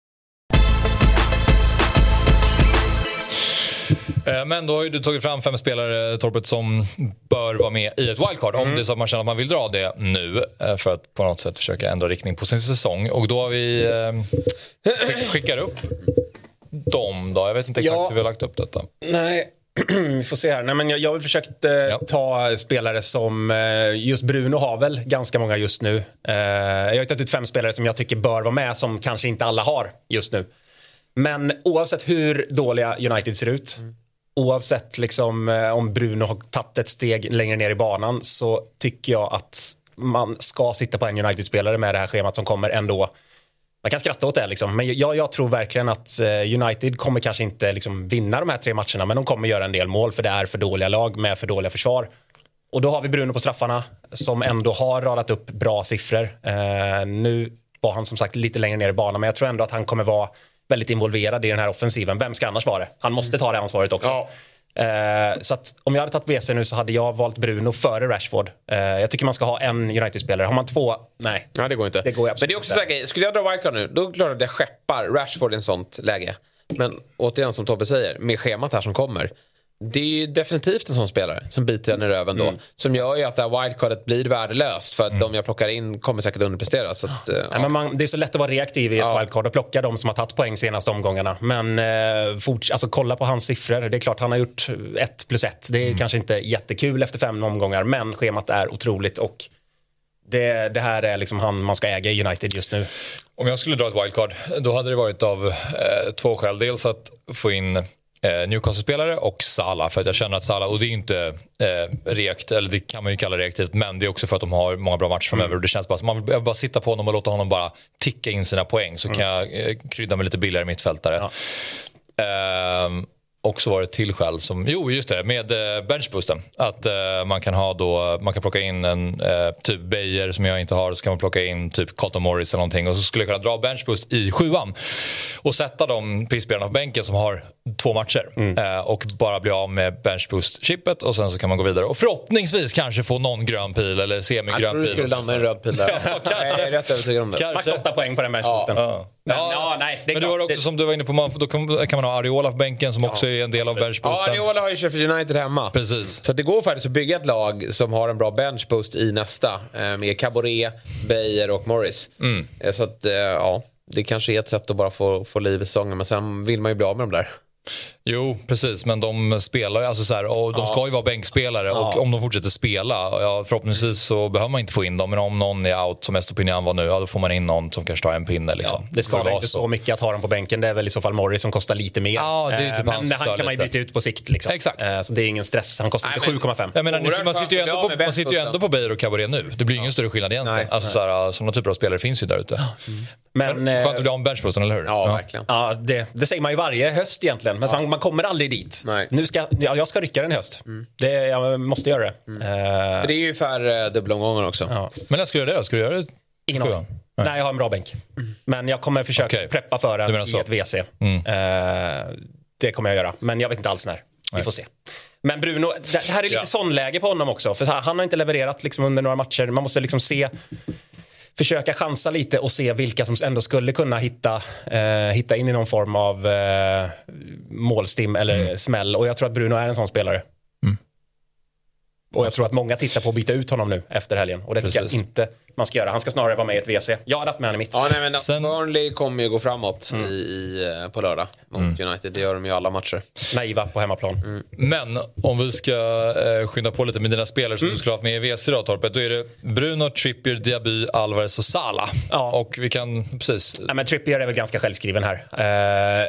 [4.45, 6.85] men då har ju du tagit fram fem spelare, Torpet, som
[7.29, 8.55] bör vara med i ett wildcard.
[8.55, 8.67] Mm.
[8.67, 10.93] Om det är så att man känner att man vill dra det nu eh, för
[10.93, 13.09] att på något sätt försöka ändra riktning på sin säsong.
[13.09, 15.77] Och då har vi eh, skickar upp
[16.91, 17.47] dem då.
[17.47, 18.07] Jag vet inte exakt ja.
[18.07, 18.81] hur vi har lagt upp detta.
[19.11, 19.47] Nej,
[19.87, 20.63] vi får se här.
[20.63, 21.99] Nej, men jag, jag har försökt eh, ja.
[22.07, 23.51] ta spelare som...
[23.51, 26.03] Eh, just Bruno har väl ganska många just nu.
[26.27, 29.27] Eh, jag har tagit ut fem spelare som jag tycker bör vara med som kanske
[29.27, 30.45] inte alla har just nu.
[31.15, 33.95] Men oavsett hur dåliga United ser ut mm
[34.35, 39.11] oavsett liksom, eh, om Bruno har tagit ett steg längre ner i banan så tycker
[39.13, 43.09] jag att man ska sitta på en United-spelare med det här schemat som kommer ändå
[43.83, 44.75] man kan skratta åt det, liksom.
[44.75, 48.57] men jag, jag, tror verkligen att eh, United kommer kanske inte liksom, vinna de här
[48.57, 51.17] tre matcherna, men de kommer göra en del mål för det är för dåliga lag
[51.17, 52.09] med för dåliga försvar.
[52.71, 56.23] Och då har vi Bruno på straffarna som ändå har radat upp bra siffror.
[56.43, 59.63] Eh, nu var han som sagt lite längre ner i banan, men jag tror ändå
[59.63, 60.29] att han kommer vara
[60.71, 62.17] väldigt involverad i den här offensiven.
[62.17, 62.87] Vem ska annars vara det?
[62.99, 64.09] Han måste ta det ansvaret också.
[64.09, 64.29] Ja.
[64.75, 68.07] Eh, så att om jag hade tagit WC nu så hade jag valt Bruno före
[68.07, 68.51] Rashford.
[68.71, 70.47] Eh, jag tycker man ska ha en United-spelare.
[70.47, 71.47] Har man två, nej.
[71.53, 72.01] Ja, det går inte.
[72.01, 73.07] Det går Men det är också inte.
[73.07, 75.63] skulle jag dra wildcard nu, då är det klart att jag skeppar Rashford i ett
[75.63, 76.35] sånt läge.
[76.77, 79.31] Men återigen som Tobbe säger, med schemat här som kommer
[79.83, 82.43] det är ju definitivt en sån spelare som biter den i röven då.
[82.43, 82.59] Mm.
[82.75, 85.21] Som gör ju att det här wildcardet blir värdelöst för att mm.
[85.21, 86.95] de jag plockar in kommer säkert underprestera.
[86.95, 87.59] Så att, ja.
[87.59, 89.19] men man, det är så lätt att vara reaktiv i ett ja.
[89.19, 91.37] wildcard och plocka de som har tagit poäng senaste omgångarna.
[91.39, 93.81] Men eh, forts, alltså, kolla på hans siffror.
[93.81, 94.67] Det är klart han har gjort
[94.97, 95.67] ett plus ett.
[95.71, 95.97] Det är mm.
[95.97, 99.45] kanske inte jättekul efter fem omgångar men schemat är otroligt och
[100.27, 102.85] det, det här är liksom han man ska äga i United just nu.
[103.35, 106.59] Om jag skulle dra ett wildcard då hade det varit av eh, två skäl.
[106.59, 107.83] Dels att få in
[108.25, 112.11] eh, Newcastle-spelare och Salah för att jag känner att Salah, och det är inte eh,
[112.11, 114.51] reakt, eller det kan man ju kalla reaktivt, men det är också för att de
[114.51, 115.57] har många bra matcher framöver mm.
[115.57, 117.71] och det känns bara som man vill bara sitta på honom och låta honom bara
[117.99, 119.17] ticka in sina poäng så mm.
[119.17, 121.15] kan jag eh, krydda med lite billigare mittfältare.
[121.15, 121.31] Ja.
[122.23, 122.89] Eh,
[123.43, 126.41] också varit ett till skäl som, jo just det, med eh, benchboosten.
[126.57, 129.27] Att uh, man kan ha då, man kan plocka in en uh,
[129.63, 132.59] typ Beijer som jag inte har, så kan man plocka in typ Carlton Morris eller
[132.59, 134.73] någonting och så skulle jag kunna dra benchboost i sjuan
[135.37, 137.43] och sätta de pisspelarna på bänken som har
[137.77, 138.57] två matcher mm.
[138.57, 141.97] uh, och bara bli av med benchboost-chippet och sen så kan man gå vidare och
[141.97, 144.63] förhoppningsvis kanske få någon grön pil eller semigrön pil.
[144.63, 145.89] Jag trodde du skulle landa i en röd pil där.
[146.05, 147.53] ja, jag är rätt övertygad om det.
[147.53, 148.77] Max åtta poäng på den benchboosten.
[148.77, 148.97] Ja.
[148.97, 151.65] Men, ja, ja, nej, men du har också som du var inne på, då kan,
[151.91, 154.25] man ha Ariola på bänken som också är en del av benchboosten.
[154.25, 155.69] Ja, Ariola har ju Sheffield United hemma.
[155.69, 156.23] Precis.
[156.23, 159.59] Så det går faktiskt att bygga ett lag som har en bra benchboost i nästa.
[159.73, 160.73] Eh, med Caboret,
[161.07, 162.09] Beijer och Morris.
[162.19, 162.47] Mm.
[162.59, 165.61] Eh, så att, eh, ja, det kanske är ett sätt att bara få, få liv
[165.61, 165.97] i säsongen.
[165.97, 167.27] Men sen vill man ju bli av med dem där.
[168.05, 168.85] Jo, precis.
[168.85, 171.73] Men de spelar alltså så här, och de ska ju vara bänkspelare ja.
[171.73, 175.09] och om de fortsätter spela, ja, förhoppningsvis så behöver man inte få in dem.
[175.09, 177.71] Men om någon är out, som Estopinian var nu, ja, då får man in någon
[177.71, 178.55] som kanske tar en pinne.
[178.55, 178.83] Liksom.
[178.83, 179.61] Ja, det skadar inte så.
[179.61, 180.61] så mycket att ha dem på bänken.
[180.61, 182.13] Det är väl i så fall Morris som kostar lite mer.
[182.13, 184.29] Ja, det är typ eh, men han kan man ju byta ut på sikt.
[184.29, 184.51] Liksom.
[184.51, 184.81] Exakt.
[184.81, 185.79] Eh, så det är ingen stress.
[185.79, 186.71] Han kostar inte 7,5.
[186.73, 189.29] Jag menar, man sitter ju ändå på, man sitter ju ändå på Beijer och Cabaret
[189.29, 189.51] nu.
[189.55, 190.57] Det blir ingen större skillnad egentligen.
[190.57, 190.93] Nej, alltså, nej.
[190.93, 192.55] Så här, sådana typer av spelare finns ju där ute.
[192.55, 193.05] Mm.
[193.33, 194.85] Men, men skönt att bli av med benchposten, eller hur?
[194.85, 195.45] Ja, verkligen.
[195.47, 197.50] Ja, det, det säger man ju varje höst egentligen.
[197.59, 198.81] Men man, man kommer aldrig dit.
[198.85, 199.07] Nej.
[199.11, 200.61] Nu ska, ja, jag ska rycka den i höst.
[200.65, 200.85] Mm.
[200.99, 202.13] Det, jag måste göra det.
[202.27, 202.41] Mm.
[202.41, 204.67] Uh, det är ju färre uh, dubbelomgångar också.
[204.71, 204.91] Ja.
[205.09, 205.63] Men när ska du göra det?
[205.63, 206.07] Ska du göra det?
[206.45, 206.73] Ingen aning.
[206.73, 207.25] Nej.
[207.25, 207.93] Nej, jag har en bra bänk.
[208.17, 208.35] Mm.
[208.45, 209.47] Men jag kommer försöka okay.
[209.47, 210.75] preppa för den i ett WC.
[210.99, 211.17] Mm.
[211.17, 212.17] Uh,
[212.57, 213.13] det kommer jag göra.
[213.19, 213.95] Men jag vet inte alls när.
[213.95, 213.99] Vi
[214.33, 214.43] Nej.
[214.43, 214.65] får se.
[215.23, 216.45] Men Bruno, det här är lite ja.
[216.45, 217.53] sån läge på honom också.
[217.53, 219.47] För han har inte levererat liksom under några matcher.
[219.47, 220.29] Man måste liksom se
[221.37, 224.35] försöka chansa lite och se vilka som ändå skulle kunna hitta,
[224.71, 226.89] eh, hitta in i någon form av eh,
[227.49, 228.57] målstim eller mm.
[228.57, 228.95] smäll.
[228.95, 230.21] Och jag tror att Bruno är en sån spelare.
[232.15, 234.43] Och jag tror att många tittar på att byta ut honom nu efter helgen.
[234.43, 234.73] Och det Precis.
[234.73, 235.91] tycker jag inte man ska göra.
[235.91, 236.89] Han ska snarare vara med i ett WC.
[237.05, 237.73] Jag hade haft med honom i mitt.
[237.73, 238.43] Ja, nej, men Sen...
[238.43, 240.11] Burnley kommer ju gå framåt mm.
[240.11, 241.87] i, i, på lördag mot mm.
[241.87, 242.13] United.
[242.13, 243.01] Det gör de ju alla matcher.
[243.35, 244.13] Naiva på hemmaplan.
[244.13, 244.43] Mm.
[244.49, 245.71] Men om vi ska
[246.41, 247.75] eh, skynda på lite med dina spelare som mm.
[247.75, 248.93] du skulle ha haft med i WC då, Torpet.
[248.93, 251.89] Då är det Bruno, Trippier, Diaby, Alvarez och Sala.
[252.11, 252.31] Ja.
[252.31, 253.61] Och vi kan, precis.
[253.67, 255.13] Ja, men Trippier är väl ganska självskriven här.
[256.03, 256.07] Eh,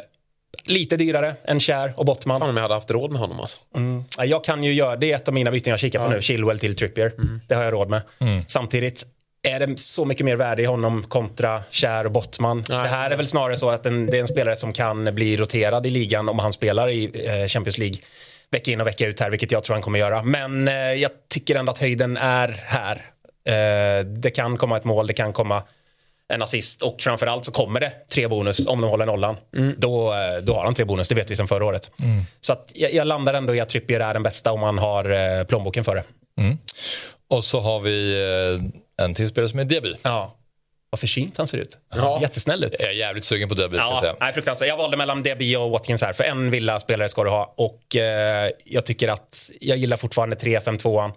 [0.67, 2.39] Lite dyrare än Kär och Bottman.
[2.39, 3.57] Fan om jag hade haft råd med honom alltså.
[3.75, 4.03] Mm.
[4.17, 6.09] Jag kan ju göra, det är ett av mina byten jag kikar på ja.
[6.09, 7.13] nu, Chilwell till Trippier.
[7.17, 7.41] Mm.
[7.47, 8.01] Det har jag råd med.
[8.19, 8.43] Mm.
[8.47, 9.05] Samtidigt
[9.47, 12.63] är det så mycket mer värde i honom kontra Kär och Bottman.
[12.69, 12.77] Nej.
[12.77, 15.37] Det här är väl snarare så att en, det är en spelare som kan bli
[15.37, 17.97] roterad i ligan om han spelar i eh, Champions League
[18.51, 20.23] vecka in och vecka ut här, vilket jag tror han kommer göra.
[20.23, 22.95] Men eh, jag tycker ändå att höjden är här.
[23.45, 25.63] Eh, det kan komma ett mål, det kan komma
[26.33, 29.37] en assist och framförallt så kommer det tre bonus om de håller nollan.
[29.55, 29.75] Mm.
[29.77, 31.91] Då, eh, då har han tre bonus, det vet vi sedan förra året.
[31.99, 32.23] Mm.
[32.41, 35.43] Så jag, jag, landar ändå i att Trippier är den bästa om man har eh,
[35.43, 36.03] plånboken för det.
[36.37, 36.57] Mm.
[37.27, 38.13] Och så har vi
[38.97, 39.95] eh, en till spelare som är Diaby.
[40.03, 40.33] Ja.
[40.89, 41.77] Vad försynt han ser ut.
[41.95, 42.19] Ja.
[42.21, 42.75] Jättesnäll ut.
[42.79, 43.77] Jag är jävligt sugen på Diaby.
[43.77, 44.15] Ja, säga.
[44.19, 44.69] Nej, fruktansvärt.
[44.69, 46.13] Jag valde mellan Diaby och Watkins här.
[46.13, 47.53] För en villa-spelare ska du ha.
[47.57, 51.11] Och eh, jag tycker att jag gillar fortfarande 3-5-2an.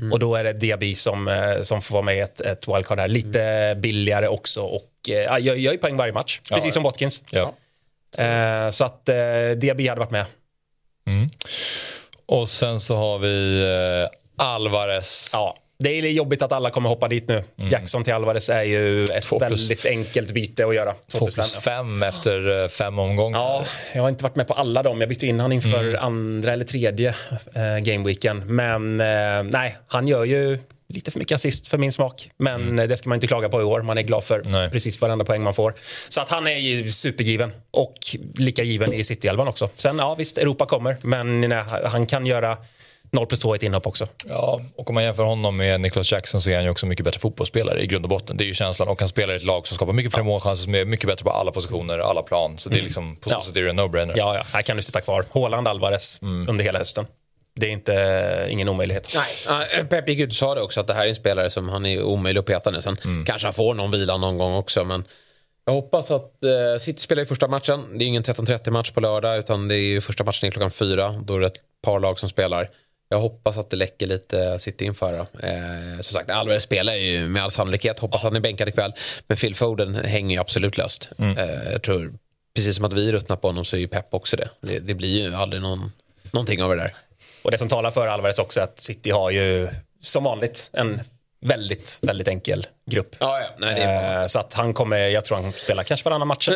[0.00, 0.12] Mm.
[0.12, 2.98] Och då är det Diaby som, eh, som får vara med i ett, ett wildcard
[2.98, 3.06] här.
[3.06, 3.80] Lite mm.
[3.80, 6.40] billigare också och eh, jag gör ju poäng varje match.
[6.50, 7.22] Ja, precis som Watkins.
[7.30, 7.54] Ja.
[8.24, 10.26] Eh, så att eh, Diaby hade varit med.
[11.06, 11.30] Mm.
[12.26, 15.30] Och sen så har vi eh, Alvarez.
[15.32, 17.44] Ja, det är jobbigt att alla kommer hoppa dit nu.
[17.58, 17.70] Mm.
[17.70, 20.94] Jackson till Alvarez är ju ett plus, väldigt enkelt byte att göra.
[21.12, 23.38] 2 plus 5 efter eh, fem omgångar.
[23.38, 23.64] Ja,
[23.94, 25.00] jag har inte varit med på alla dem.
[25.00, 26.04] Jag bytte in han inför mm.
[26.04, 27.14] andra eller tredje
[27.54, 28.42] eh, gameweeken.
[28.46, 32.30] Men eh, nej, han gör ju lite för mycket assist för min smak.
[32.36, 32.88] Men mm.
[32.88, 33.82] det ska man inte klaga på i år.
[33.82, 34.70] Man är glad för nej.
[34.70, 35.74] precis varenda poäng man får.
[36.08, 37.52] Så att han är ju supergiven.
[37.70, 37.94] Och
[38.36, 39.68] lika given i City-elvan också.
[39.76, 40.96] Sen ja, visst, Europa kommer.
[41.02, 42.56] Men nej, han kan göra
[43.16, 44.06] 0 plus 2 ett inhopp också.
[44.28, 47.04] Ja, och om man jämför honom med Niklas Jackson så är han ju också mycket
[47.04, 48.36] bättre fotbollsspelare i grund och botten.
[48.36, 48.88] Det är ju känslan.
[48.88, 51.24] Och han spelar i ett lag som skapar mycket fler målchanser som är mycket bättre
[51.24, 52.58] på alla positioner, alla plan.
[52.58, 52.84] Så det är mm.
[52.84, 54.12] liksom på så sätt är det en no-brainer.
[54.16, 55.24] Ja, ja, här kan du sitta kvar.
[55.30, 56.48] Håland Alvarez mm.
[56.48, 57.06] under hela hösten.
[57.54, 59.16] Det är inte, ingen omöjlighet.
[59.48, 61.68] Nej, Pep gick ut och sa det också att det här är en spelare som
[61.68, 62.82] han är omöjlig att peta nu.
[62.82, 63.24] Sen mm.
[63.24, 64.84] kanske han får någon vila någon gång också.
[64.84, 65.04] Men
[65.64, 67.98] jag hoppas att eh, City spelar i första matchen.
[67.98, 71.14] Det är ingen 13.30 match på lördag utan det är första matchen är klockan fyra.
[71.24, 72.68] Då är det ett par lag som spelar.
[73.12, 75.18] Jag hoppas att det läcker lite City inför.
[75.18, 77.98] Eh, som sagt, Alvarez spelar ju med all sannolikhet.
[77.98, 78.92] Hoppas att är bänkad ikväll.
[79.26, 81.10] Men Phil Foden hänger ju absolut löst.
[81.18, 81.38] Mm.
[81.38, 82.12] Eh, jag tror,
[82.54, 84.48] precis som att vi ruttnar på honom så är ju Pep också det.
[84.60, 85.92] Det, det blir ju aldrig någon,
[86.30, 86.92] någonting av det där.
[87.42, 89.68] Och det som talar för Alvarez också är att City har ju
[90.00, 91.00] som vanligt en
[91.42, 93.16] väldigt, väldigt enkel grupp.
[93.20, 93.46] Ja, ja.
[93.58, 96.52] Nej, är eh, så att han kommer, jag tror han spelar kanske varannan match i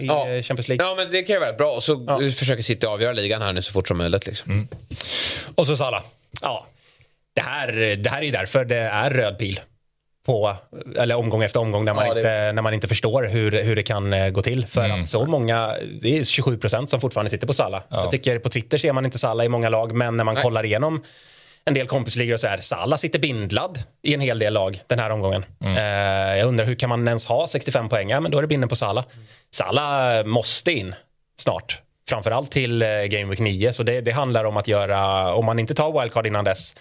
[0.00, 0.28] ja.
[0.28, 0.86] Eh, Champions League.
[0.86, 1.80] Ja, men det kan ju vara bra.
[1.80, 2.18] Så ja.
[2.18, 4.26] försöker City avgöra ligan här nu så fort som möjligt.
[4.26, 4.52] Liksom.
[4.52, 4.68] Mm.
[5.54, 6.02] Och så Sala.
[6.42, 6.66] Ja,
[7.34, 9.60] det här, det här är ju därför det är röd pil.
[10.26, 10.56] på,
[10.96, 12.20] eller omgång efter omgång när man, ja, det...
[12.20, 14.66] inte, när man inte förstår hur, hur det kan eh, gå till.
[14.66, 15.02] För mm.
[15.02, 17.82] att så många, det är 27 procent som fortfarande sitter på Salla.
[17.88, 18.02] Ja.
[18.02, 20.42] Jag tycker på Twitter ser man inte Salla i många lag, men när man Nej.
[20.42, 21.02] kollar igenom
[21.64, 24.98] en del kompisligor och så här, Salla sitter bindlad i en hel del lag den
[24.98, 25.44] här omgången.
[25.60, 25.76] Mm.
[25.76, 28.10] Eh, jag undrar hur kan man ens ha 65 poäng?
[28.10, 29.04] Ja, men då är det binden på Salla.
[29.50, 30.94] Salla måste in
[31.36, 31.80] snart.
[32.08, 33.72] Framförallt till eh, Game Week 9.
[33.72, 36.74] Så det, det handlar om att göra, om man inte tar wildcard innan dess,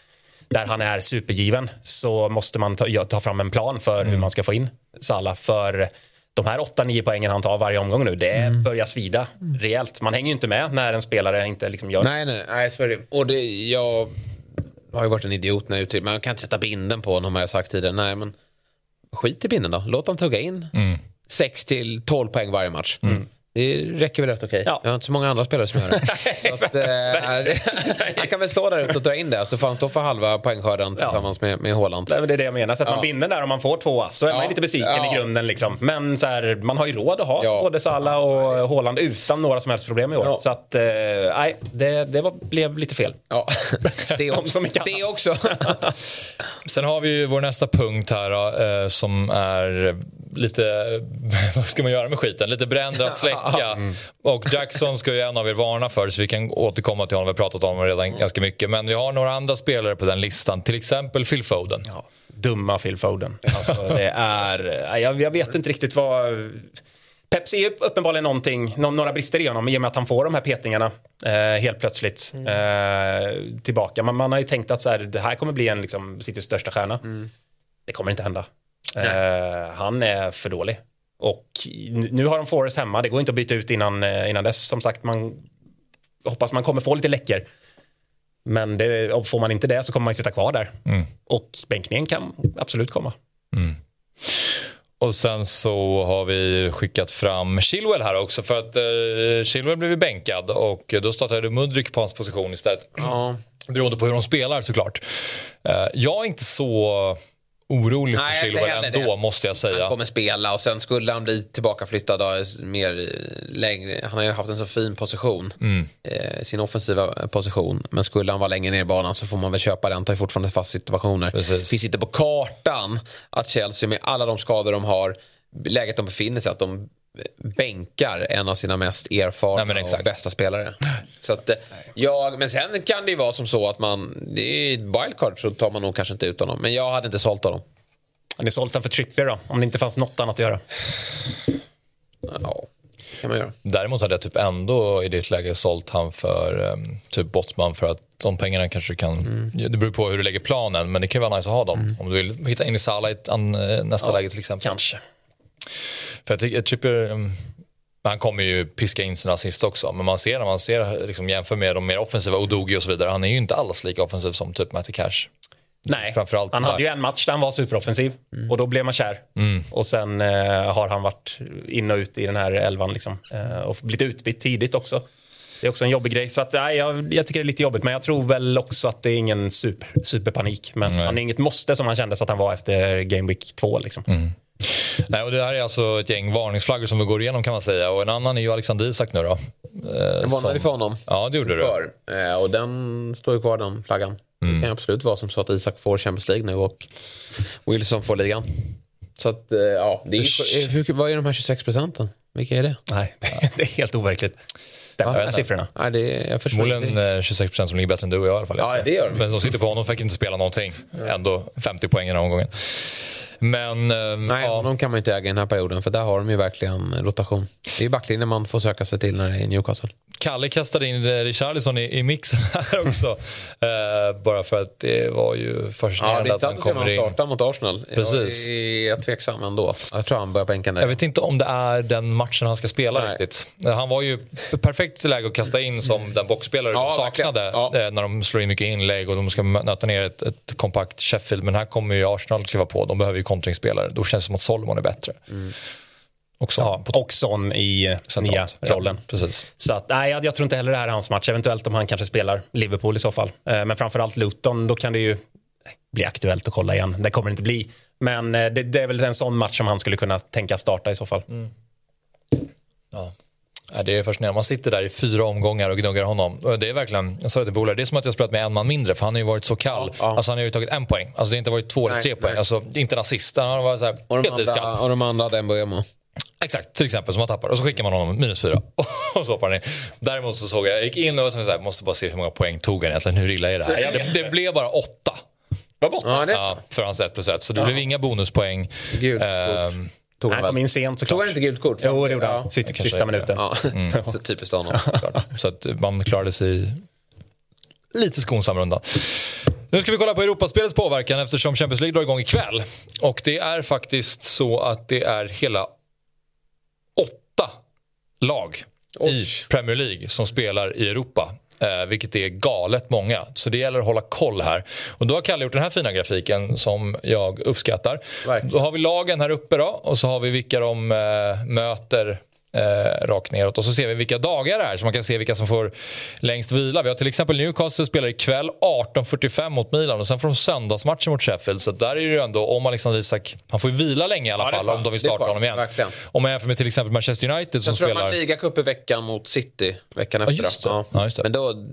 [0.49, 4.11] där han är supergiven så måste man ta, ta fram en plan för mm.
[4.13, 4.69] hur man ska få in
[5.01, 5.35] Salah.
[5.35, 5.89] För
[6.33, 8.63] de här 8-9 poängen han tar varje omgång nu, det mm.
[8.63, 9.27] börjar svida
[9.59, 10.01] rejält.
[10.01, 12.83] Man hänger ju inte med när en spelare inte liksom gör Nej, nej, nej så
[12.83, 12.99] är det.
[13.09, 14.09] Och det, jag
[14.93, 17.35] har ju varit en idiot när jag uttrycker Man kan inte sätta binden på honom
[17.35, 17.95] har jag sagt tidigare.
[17.95, 18.33] Nej, men
[19.11, 19.83] skit i binden då.
[19.87, 20.99] Låt han tugga in mm.
[21.27, 21.65] 6
[22.05, 22.99] 12 poäng varje match.
[23.01, 23.27] Mm.
[23.55, 24.61] Det räcker väl rätt okej.
[24.61, 24.73] Okay.
[24.73, 24.79] Ja.
[24.83, 25.99] Jag har inte så många andra spelare som gör det.
[26.49, 29.67] så att, eh, han kan väl stå där ute och dra in det så får
[29.67, 31.47] han stå för halva poängskörden tillsammans ja.
[31.47, 32.07] med, med Håland.
[32.07, 32.75] Det är det jag menar.
[32.75, 32.95] Sätter ja.
[32.95, 34.37] man binden där om man får två så är ja.
[34.37, 35.11] man lite besviken ja.
[35.11, 35.47] i grunden.
[35.47, 35.77] Liksom.
[35.79, 39.59] Men så här, man har ju råd att ha både Salah och Håland utan några
[39.61, 40.37] som helst problem i år.
[40.39, 40.81] Så att, eh,
[41.35, 43.13] nej, det, det var, blev lite fel.
[43.29, 43.47] Ja,
[44.17, 44.59] det också.
[44.85, 45.35] det också.
[46.65, 49.95] Sen har vi ju vår nästa punkt här då, eh, som är
[50.35, 50.63] lite,
[51.55, 52.49] vad ska man göra med skiten?
[52.49, 53.71] Lite bränd att släcka.
[53.77, 53.93] Mm.
[54.23, 57.25] Och Jackson ska ju en av er varna för så vi kan återkomma till honom.
[57.25, 58.19] Vi har pratat om honom redan mm.
[58.19, 58.69] ganska mycket.
[58.69, 60.61] Men vi har några andra spelare på den listan.
[60.61, 61.81] Till exempel Phil Foden.
[61.85, 63.37] Ja, dumma Phil Foden.
[63.55, 66.51] Alltså, det är, jag, jag vet inte riktigt vad...
[67.29, 70.33] Pep ser uppenbarligen någonting, några brister i honom i och med att han får de
[70.33, 70.91] här petningarna
[71.25, 72.47] eh, helt plötsligt mm.
[72.47, 74.03] eh, tillbaka.
[74.03, 76.43] Man, man har ju tänkt att så här, det här kommer bli en liksom, Citys
[76.43, 76.99] största stjärna.
[77.03, 77.29] Mm.
[77.85, 78.45] Det kommer inte hända.
[78.97, 80.79] Uh, han är för dålig.
[81.23, 81.67] Och
[82.11, 84.67] nu har de Forrest hemma, det går inte att byta ut innan, eh, innan dess.
[84.67, 85.43] Som sagt, man
[86.25, 87.43] hoppas man kommer få lite läckor.
[88.45, 90.71] Men det, får man inte det så kommer man sitta kvar där.
[90.85, 91.03] Mm.
[91.25, 93.13] Och bänkningen kan absolut komma.
[93.55, 93.75] Mm.
[94.99, 99.97] Och sen så har vi skickat fram Chilwell här också för att uh, Chilwell blev
[99.97, 102.89] bänkad och då startade Mudryk på hans position istället.
[102.97, 103.37] Ja.
[103.67, 105.05] Beroende på hur de spelar såklart.
[105.69, 107.17] Uh, jag är inte så
[107.69, 109.21] orolig för Chilwell ändå, det.
[109.21, 109.81] måste jag säga.
[109.81, 112.21] Han kommer spela och sen skulle han bli tillbakaflyttad
[112.59, 113.99] mer längre.
[114.03, 115.87] Han har ju haft en så fin position, mm.
[116.03, 117.87] eh, sin offensiva position.
[117.89, 119.95] Men skulle han vara längre ner i banan så får man väl köpa det.
[119.95, 121.31] Han tar ju fortfarande fast situationer.
[121.31, 122.99] Det finns inte på kartan
[123.29, 125.15] att Chelsea med alla de skador de har,
[125.65, 126.89] läget de befinner sig, att de
[127.37, 130.73] bänkar en av sina mest erfarna Nej, och bästa spelare.
[131.19, 131.49] Så att,
[131.93, 135.41] ja, men sen kan det ju vara som så att man, det är ett wildcard
[135.41, 136.59] så tar man nog kanske inte ut honom.
[136.61, 137.61] Men jag hade inte sålt honom.
[138.37, 139.39] Har ni sålt honom för Trippier då?
[139.47, 140.59] Om det inte fanns något annat att göra?
[142.41, 142.63] Ja,
[143.21, 143.53] kan man göra.
[143.61, 147.91] Däremot hade jag typ ändå i ditt läge sålt han för um, typ Bottman för
[147.91, 149.71] att de pengarna kanske kan, mm.
[149.71, 151.79] det beror på hur du lägger planen men det kan vara nice att ha dem.
[151.79, 151.95] Mm.
[151.99, 154.63] Om du vill hitta in i Salah i eh, nästa ja, läge till exempel.
[154.63, 154.99] Kanske.
[156.27, 157.31] För jag tycker Trippier, mm,
[158.03, 159.91] han kommer ju piska in sina assist också.
[159.91, 162.89] Men man ser när man ser, liksom, jämför med de mer offensiva, Odogi och så
[162.89, 163.09] vidare.
[163.09, 165.27] Han är ju inte alls lika offensiv som typ Matty Cash.
[165.85, 168.51] Nej, Framförallt han hade ju en match där han var superoffensiv mm.
[168.51, 169.17] och då blev man kär.
[169.35, 169.63] Mm.
[169.71, 173.17] Och sen eh, har han varit in och ut i den här elvan liksom.
[173.33, 175.03] Eh, och blivit utbytt tidigt också.
[175.61, 176.29] Det är också en jobbig grej.
[176.29, 177.83] Så att, nej, jag, jag, tycker det är lite jobbigt.
[177.83, 180.71] Men jag tror väl också att det är ingen super, superpanik.
[180.75, 181.05] Men mm.
[181.05, 183.79] han är inget måste som han kände att han var efter Game Week 2.
[183.79, 184.03] Liksom.
[185.07, 187.61] Nej, och det här är alltså ett gäng varningsflaggor som vi går igenom kan man
[187.61, 187.89] säga.
[187.89, 189.37] Och en annan är ju Alexander Isak nu då.
[189.83, 190.59] Jag varnade som...
[190.59, 190.95] för honom.
[191.05, 191.91] Ja, det gjorde för.
[192.05, 192.13] du.
[192.13, 194.19] Eh, och den står ju kvar den flaggan.
[194.43, 194.55] Mm.
[194.55, 196.87] Det kan absolut vara som så att Isak får Champions League nu och
[197.65, 198.43] Wilson får ligan.
[199.17, 202.09] Så att, eh, ja, det är, hur, vad är de här 26 procenten?
[202.33, 202.75] Vilka är det?
[202.91, 203.13] Nej,
[203.55, 204.35] det är helt overkligt.
[204.93, 205.67] Stämmer de här siffrorna?
[205.73, 208.45] Nej, det, jag Förmodligen 26 procent som ligger bättre än du och jag i alla
[208.45, 208.57] fall.
[208.57, 209.17] Ja, det gör de.
[209.17, 210.73] Men som sitter på honom fick inte spela någonting.
[211.07, 212.47] Ändå 50 poäng i den här omgången.
[213.43, 214.61] Men, eh, Nej, ja.
[214.61, 216.95] de kan man inte äga i den här perioden för där har de ju verkligen
[217.01, 217.47] rotation.
[217.79, 219.89] Det är backlinjen man får söka sig till när det är Newcastle.
[220.19, 223.07] Kalle kastade in Richarlison i, i mixen här också.
[223.11, 226.97] uh, bara för att det var ju fascinerande ja, att han kommer in.
[226.97, 227.85] starta mot Arsenal.
[227.93, 228.47] Precis.
[228.47, 229.75] Jag är tveksam ändå.
[229.93, 232.67] Jag tror han börjar bänka Jag vet inte om det är den matchen han ska
[232.67, 233.09] spela Nej.
[233.09, 233.47] riktigt.
[233.63, 234.19] Han var ju
[234.61, 237.49] perfekt läge att kasta in som den boxspelare ja, de saknade.
[237.53, 237.71] Ja.
[237.75, 241.01] Eh, när de slår in mycket inlägg och de ska nöta ner ett, ett kompakt
[241.01, 241.43] Sheffield.
[241.43, 242.85] Men här kommer ju Arsenal kliva på.
[242.85, 243.89] De behöver ju kontringsspelare.
[243.91, 245.13] Då känns det som att Solomon är bättre.
[245.29, 245.53] Mm.
[246.43, 248.95] Och Son, ja, och Son i nya rollen.
[248.95, 249.45] Ja, precis.
[249.57, 251.29] Så att, nej, jag, jag, tror inte heller det här är hans match.
[251.29, 253.31] Eventuellt om han kanske spelar Liverpool i så fall.
[253.49, 255.17] Eh, men framförallt Luton, då kan det ju
[255.91, 256.95] bli aktuellt att kolla igen.
[256.99, 257.69] Det kommer det inte bli.
[257.99, 260.91] Men eh, det, det, är väl en sån match som han skulle kunna tänka starta
[260.91, 261.21] i så fall.
[261.29, 261.49] Mm.
[262.91, 263.13] Ja.
[263.71, 264.35] Ja, det är fascinerande.
[264.35, 266.39] Man sitter där i fyra omgångar och gnuggar honom.
[266.59, 268.45] Det är verkligen, jag sa det till Bolare, det är som att jag spelat med
[268.45, 269.89] en man mindre för han har ju varit så kall.
[269.91, 270.15] Ja, ja.
[270.15, 271.13] Alltså han har ju tagit en poäng.
[271.15, 272.21] Alltså det har inte varit två nej, eller tre nej.
[272.21, 272.37] poäng.
[272.37, 273.37] Alltså inte en assist.
[273.37, 275.83] Han har varit så här, och, de helt andra, och de andra hade en Mbeumo.
[276.43, 277.49] Exakt, till exempel som man tappar.
[277.49, 278.61] Och så skickar man honom minus fyra.
[279.15, 279.61] och så hoppar han in.
[279.99, 282.29] Däremot så såg jag, jag gick in och så här, måste bara se hur många
[282.29, 283.17] poäng tog han egentligen.
[283.17, 283.91] Hur illa är det här?
[283.91, 285.17] Det, det blev bara åtta.
[285.79, 286.25] Var borta?
[286.27, 287.43] Ja, ja, för hans 1 plus 1.
[287.43, 287.65] Så det ja.
[287.65, 288.69] blev inga bonuspoäng.
[288.99, 291.09] Gud, ehm, Tog han kom in sent såklart.
[291.09, 291.81] Tog han inte gult kort?
[291.83, 292.51] Jo, det gjorde han.
[292.51, 293.35] Sista, sista minuten.
[293.37, 293.55] Ja.
[293.73, 293.91] Mm.
[294.11, 294.77] så typiskt honom.
[295.37, 296.73] så att man klarade sig
[297.93, 298.81] lite skonsam runda.
[299.69, 302.63] Nu ska vi kolla på Europaspelets påverkan eftersom Champions League drar igång ikväll.
[303.01, 305.67] Och det är faktiskt så att det är hela
[307.33, 307.51] åtta
[308.21, 308.63] lag
[308.99, 309.21] Oj.
[309.21, 311.33] i Premier League som spelar i Europa.
[311.59, 313.27] Eh, vilket är galet många.
[313.33, 314.63] Så det gäller att hålla koll här.
[314.91, 317.99] Och då har Kalle gjort den här fina grafiken som jag uppskattar.
[318.27, 318.53] Verkligen.
[318.53, 322.19] Då har vi lagen här uppe då och så har vi vilka de eh, möter
[322.53, 323.57] eh, rakt neråt.
[323.57, 325.71] Och så ser vi vilka dagar det är så man kan se vilka som får
[326.19, 326.81] längst vila.
[326.81, 328.49] Vi har till exempel Newcastle spelar ikväll
[328.95, 331.61] 18.45 mot Milan och sen får de söndagsmatchen mot Sheffield.
[331.61, 334.31] Så där är det ju ändå, om Alexander Isak, han får ju vila länge i
[334.31, 335.57] alla ja, fall om de vill starta honom igen.
[335.57, 335.91] Verkligen.
[336.05, 337.89] Om man jämför med till exempel Manchester United som spelar...
[337.89, 340.35] Jag tror man ligacup i veckan mot City veckan efter.
[340.35, 340.69] Ja, just det.
[340.69, 340.85] Ja.
[340.91, 341.23] Ja, just det.
[341.23, 341.65] Men då,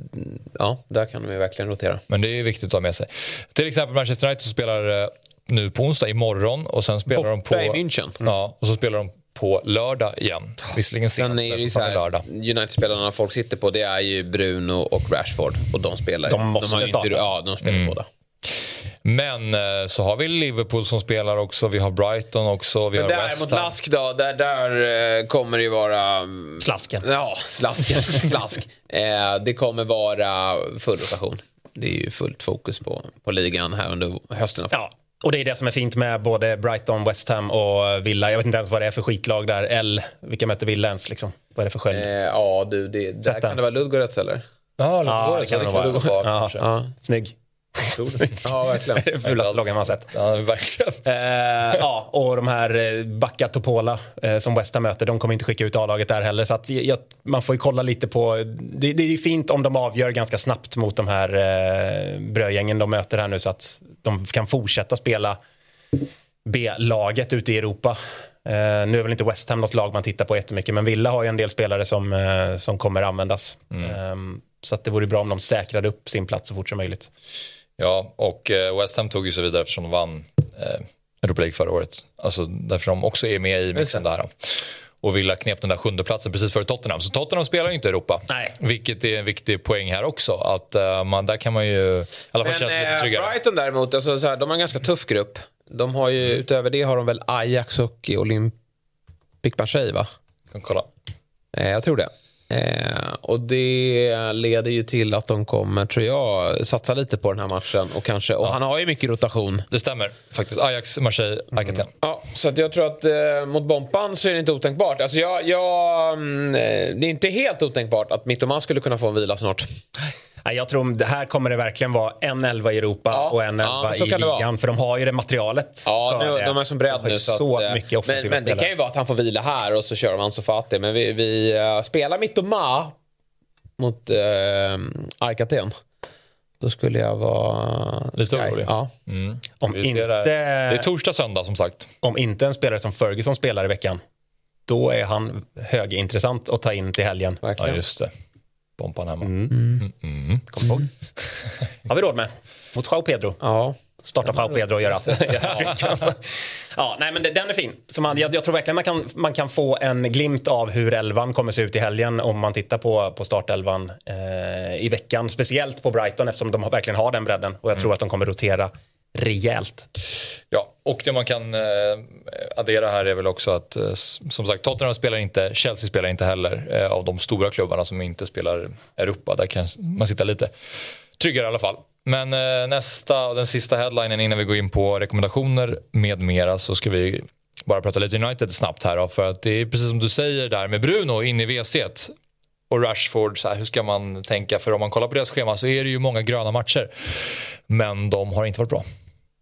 [0.59, 1.99] ja, där kan de ju verkligen rotera.
[2.07, 3.07] Men det är viktigt att ha med sig.
[3.53, 5.09] Till exempel Manchester United som spelar eh,
[5.47, 7.77] nu på onsdag imorgon och sen spelar Borta de på...
[7.77, 8.11] i München.
[8.19, 10.55] Ja, och så spelar de på lördag igen.
[10.77, 12.23] Visserligen sent, men är lördag.
[12.29, 15.55] United-spelarna folk sitter på det är ju Bruno och Rashford.
[15.73, 17.09] Och de spelar De måste de starta.
[17.09, 17.87] ja, de spelar mm.
[17.87, 18.05] båda.
[19.03, 23.11] Men eh, så har vi Liverpool som spelar också, vi har Brighton också, vi Men
[23.11, 26.17] har där West mot Lask då, där, där eh, kommer det ju vara...
[26.17, 27.03] Mm, Slasken.
[27.07, 28.03] Ja, slasken.
[28.03, 28.69] Slask.
[28.89, 31.39] Eh, det kommer vara full rotation.
[31.75, 34.69] Det är ju fullt fokus på, på ligan här under hösten.
[34.71, 34.91] Ja,
[35.25, 38.31] och det är det som är fint med både Brighton, West Ham och Villa.
[38.31, 39.63] Jag vet inte ens vad det är för skitlag där.
[39.63, 41.33] L, vilka möter Villa ens liksom?
[41.55, 41.99] Vad är det för sköld?
[41.99, 44.41] Eh, ja du, det, där kan det vara Ludogorets eller?
[44.77, 45.53] Ja, Ludogorets.
[45.53, 46.25] Ja, det kan det vara.
[46.25, 46.87] Ja, ja.
[47.01, 47.37] Snygg.
[48.45, 49.01] ja, verkligen.
[49.05, 50.07] det är fulaste lagen man sett.
[50.15, 50.93] Ja, verkligen.
[51.05, 55.33] Eh, ja, och de här eh, Backa Topola eh, som West Ham möter, de kommer
[55.33, 56.45] inte skicka ut A-laget där heller.
[56.45, 58.37] Så att, jag, man får ju kolla lite på...
[58.61, 62.91] Det, det är fint om de avgör ganska snabbt mot de här eh, brödgängen de
[62.91, 65.39] möter här nu så att de kan fortsätta spela
[66.45, 67.91] B-laget ute i Europa.
[68.45, 71.11] Eh, nu är väl inte West Ham något lag man tittar på jättemycket men Villa
[71.11, 73.59] har ju en del spelare som, eh, som kommer användas.
[73.71, 73.91] Mm.
[73.91, 76.79] Eh, så att det vore bra om de säkrade upp sin plats så fort som
[76.79, 77.11] möjligt.
[77.77, 80.81] Ja, och eh, West Ham tog ju sig vidare eftersom de vann eh,
[81.23, 81.99] Europa League förra året.
[82.17, 84.29] Alltså därför de också är med i mixen där.
[85.01, 87.01] Och Villa knep den där sjunde platsen precis före Tottenham.
[87.01, 88.21] Så Tottenham spelar ju inte Europa.
[88.29, 88.55] Nej.
[88.59, 90.33] Vilket är en viktig poäng här också.
[90.33, 93.27] Att uh, man, där kan man ju i alla fall känna sig lite tryggare.
[93.31, 95.39] Brighton däremot, alltså, så här, de har en ganska tuff grupp.
[95.71, 96.39] De har ju, mm.
[96.41, 100.07] Utöver det har de väl Ajax och Olympic Marseille va?
[100.53, 100.85] Kan kolla.
[101.57, 102.09] Eh, jag tror det.
[102.51, 107.41] Eh, och det leder ju till att de kommer, tror jag, satsa lite på den
[107.41, 107.89] här matchen.
[107.95, 108.53] Och, kanske, och ja.
[108.53, 109.63] han har ju mycket rotation.
[109.71, 110.61] Det stämmer faktiskt.
[110.61, 111.87] Ajax, Marseille, Arkaten.
[111.87, 111.93] Mm.
[112.01, 115.01] Ja, så att jag tror att eh, mot Bompan så är det inte otänkbart.
[115.01, 119.09] Alltså jag, jag, mm, eh, det är inte helt otänkbart att Mittoman skulle kunna få
[119.09, 119.67] en vila snart.
[120.45, 123.61] Jag tror det här kommer det verkligen vara en elva i Europa ja, och en
[123.61, 124.59] elva ja, i ligan.
[124.59, 125.83] För de har ju det materialet.
[125.87, 127.11] Ja, nu, de är som bredd nu.
[127.13, 129.41] Så, så att, eh, mycket men, men det kan ju vara att han får vila
[129.41, 130.79] här och så kör de Ansu Fati.
[130.79, 132.93] Men vi, vi uh, spelar Mittoma
[133.79, 134.17] mot uh,
[135.19, 135.71] Arkaten.
[136.61, 138.11] Då skulle jag vara...
[138.15, 138.65] Lite orolig?
[138.69, 138.89] Ja.
[139.07, 139.41] Mm.
[139.59, 140.07] Om inte...
[140.07, 140.25] Det.
[140.25, 141.89] det är torsdag, söndag som sagt.
[142.01, 144.01] Om inte en spelare som Ferguson spelar i veckan,
[144.65, 147.39] då är han högintressant att ta in till helgen.
[147.43, 147.71] Verkligen.
[147.71, 148.11] Ja, just det.
[148.81, 149.25] Bompan hemma.
[149.25, 149.49] Mm.
[149.51, 149.93] Mm.
[150.03, 150.41] Mm.
[150.47, 150.81] Kom ihåg.
[151.89, 152.29] har vi råd med.
[152.75, 153.35] Mot Joao Pedro.
[153.41, 153.75] Ja.
[154.03, 155.11] Starta Joao Pedro och göra alltså.
[156.77, 157.73] ja, nej, men Den är fin.
[157.87, 160.95] Så man, jag, jag, tror verkligen man kan, man kan få en glimt av hur
[160.95, 165.29] elvan kommer se ut i helgen om man tittar på, på startelvan eh, i veckan.
[165.29, 167.95] Speciellt på Brighton eftersom de verkligen har den bredden och jag tror mm.
[167.95, 168.71] att de kommer rotera
[169.13, 169.99] rejält.
[170.49, 171.61] Ja, och det man kan eh,
[172.57, 176.25] addera här är väl också att eh, som sagt Tottenham spelar inte, Chelsea spelar inte
[176.25, 179.37] heller eh, av de stora klubbarna som inte spelar Europa.
[179.37, 180.49] Där kan man sitta lite
[181.23, 181.77] tryggare i alla fall.
[182.05, 186.59] Men eh, nästa och den sista headlinen innan vi går in på rekommendationer med mera
[186.59, 187.21] så ska vi
[187.65, 190.49] bara prata lite United snabbt här då, för att det är precis som du säger
[190.49, 191.77] där med Bruno in i WC
[192.71, 194.59] och Rashford, så här, hur ska man tänka?
[194.59, 196.91] För om man kollar på deras schema så är det ju många gröna matcher.
[197.67, 198.85] Men de har inte varit bra.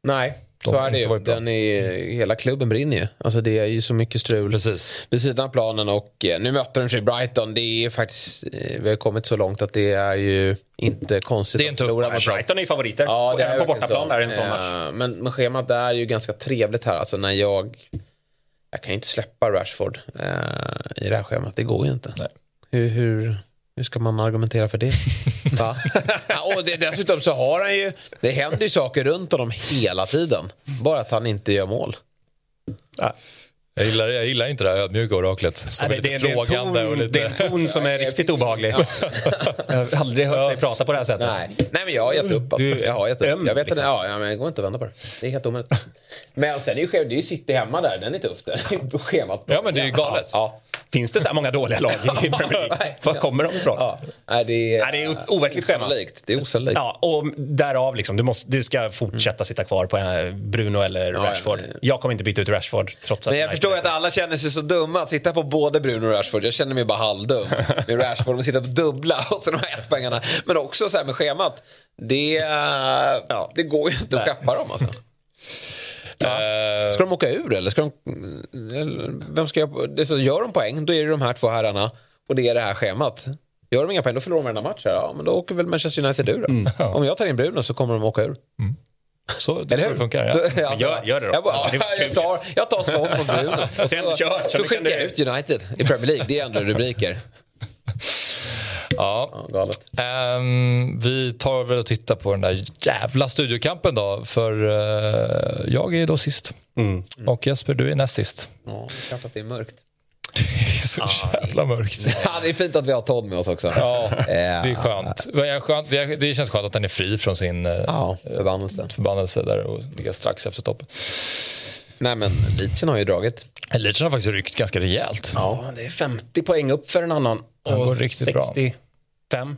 [0.02, 0.34] Nej,
[0.64, 1.18] så är det ju.
[1.18, 3.06] Den är, hela klubben brinner ju.
[3.18, 5.06] Alltså det är ju så mycket strul Precis.
[5.10, 5.88] vid sidan av planen.
[5.88, 7.54] Och eh, nu möter de sig Brighton.
[7.54, 11.58] Det är faktiskt, eh, vi har kommit så långt att det är ju inte konstigt
[11.58, 12.26] det är en tuff match.
[12.26, 13.04] Brighton är ju favoriter.
[13.04, 14.92] Ja, det är på bortaplan är en sån match.
[14.94, 16.98] Men, men schemat är ju ganska trevligt här.
[16.98, 17.76] Alltså när jag...
[18.70, 21.56] Jag kan ju inte släppa Rashford eh, i det här schemat.
[21.56, 22.14] Det går ju inte.
[22.18, 22.28] Nej.
[22.70, 23.36] Hur, hur,
[23.78, 24.92] hur ska man argumentera för det?
[25.58, 25.76] Va?
[26.56, 27.92] och det, dessutom så har han ju...
[28.20, 30.52] Det händer ju saker runt honom hela tiden.
[30.82, 31.96] Bara att han inte gör mål.
[33.78, 35.56] Jag gillar, jag gillar inte det här ödmjuka oraklet.
[35.56, 36.80] Som Nej, är lite det, frågande.
[36.80, 37.18] Det är, och lite...
[37.18, 38.68] det är en ton som är riktigt obehaglig.
[39.68, 41.28] jag har aldrig hört dig prata på det här sättet.
[41.28, 42.52] Nej, Nej men jag har gett upp.
[42.52, 42.68] Alltså.
[42.68, 43.26] Jag har gett upp.
[43.46, 43.84] Jag vet liksom.
[43.84, 44.92] ja, ja, men det går inte att vända på det.
[45.20, 45.72] Det är helt omöjligt.
[46.34, 47.98] Men sen är ju det är ju City hemma där.
[47.98, 48.44] Den är tuff.
[48.44, 49.44] Den är schemat.
[49.46, 50.30] Ja, men det är ju galet.
[50.32, 50.60] Ja.
[50.92, 51.92] Finns det så här många dåliga lag
[52.24, 52.94] i Premier League?
[53.02, 53.76] Var kommer de ifrån?
[53.78, 53.98] Ja.
[54.30, 55.88] Nej, det är, Nej, det är overkligt schema.
[56.24, 56.74] Det är osannolikt.
[56.76, 61.12] Ja, och därav liksom, du, måste, du ska fortsätta sitta kvar på eh, Bruno eller
[61.12, 61.58] ja, Rashford.
[61.58, 63.32] Ja, jag kommer inte byta ut Rashford trots att...
[63.32, 66.12] Men jag förstår att alla känner sig så dumma att sitta på både Bruno och
[66.12, 66.44] Rashford.
[66.44, 67.46] Jag känner mig bara halvdum
[67.86, 68.34] med Rashford.
[68.34, 70.20] Man sitter på dubbla och så de här ettpoängarna.
[70.44, 71.62] Men också så här med schemat.
[71.96, 72.32] Det,
[73.28, 73.52] ja.
[73.54, 74.88] det går ju inte att skeppa dem alltså.
[76.18, 76.92] Ja.
[76.92, 77.70] Ska de åka ur eller?
[77.70, 77.92] Ska de,
[79.30, 81.90] vem ska jag, det så, gör de poäng, då är det de här två herrarna
[82.28, 83.26] och det är det här schemat.
[83.70, 84.82] Gör de inga poäng, då förlorar de varenda match.
[84.84, 86.50] Ja, men då åker väl Manchester United ur.
[86.50, 86.72] Mm.
[86.78, 88.36] Om jag tar in Bruno så kommer de åka ur.
[88.58, 88.76] Mm.
[89.38, 90.24] Så, det, så det funkar.
[90.24, 90.32] Ja.
[90.32, 91.32] Så, alltså, gör, gör, det då.
[91.32, 93.82] Jag, bara, ja, jag, tar, jag tar Son och Bruno.
[93.82, 96.24] Och så, kör, så skickar jag ut United i Premier League.
[96.28, 97.18] Det är ändå rubriker.
[98.90, 99.80] Ja, ja galet.
[100.38, 104.24] Um, vi tar väl och tittar på den där jävla studiokampen då.
[104.24, 106.54] För uh, jag är då sist.
[106.76, 107.04] Mm.
[107.26, 108.48] Och Jesper, du är näst sist.
[108.66, 109.74] Ja, det är klart att det är mörkt.
[110.38, 112.06] Det är så jävla mörkt.
[112.24, 113.72] Ja, det är fint att vi har Todd med oss också.
[113.76, 116.20] Ja, det är skönt.
[116.20, 118.88] Det känns skönt att den är fri från sin eh, ja, förbannelse.
[118.90, 120.86] förbannelse där och ligga strax efter toppen.
[121.98, 123.44] Nej men Leachen har ju dragit.
[123.74, 125.32] Leachen har faktiskt ryckt ganska rejält.
[125.34, 127.42] Ja, det är 50 poäng upp för en annan.
[127.68, 128.62] Han går riktigt 60.
[128.64, 128.72] bra.
[129.32, 129.56] Fem.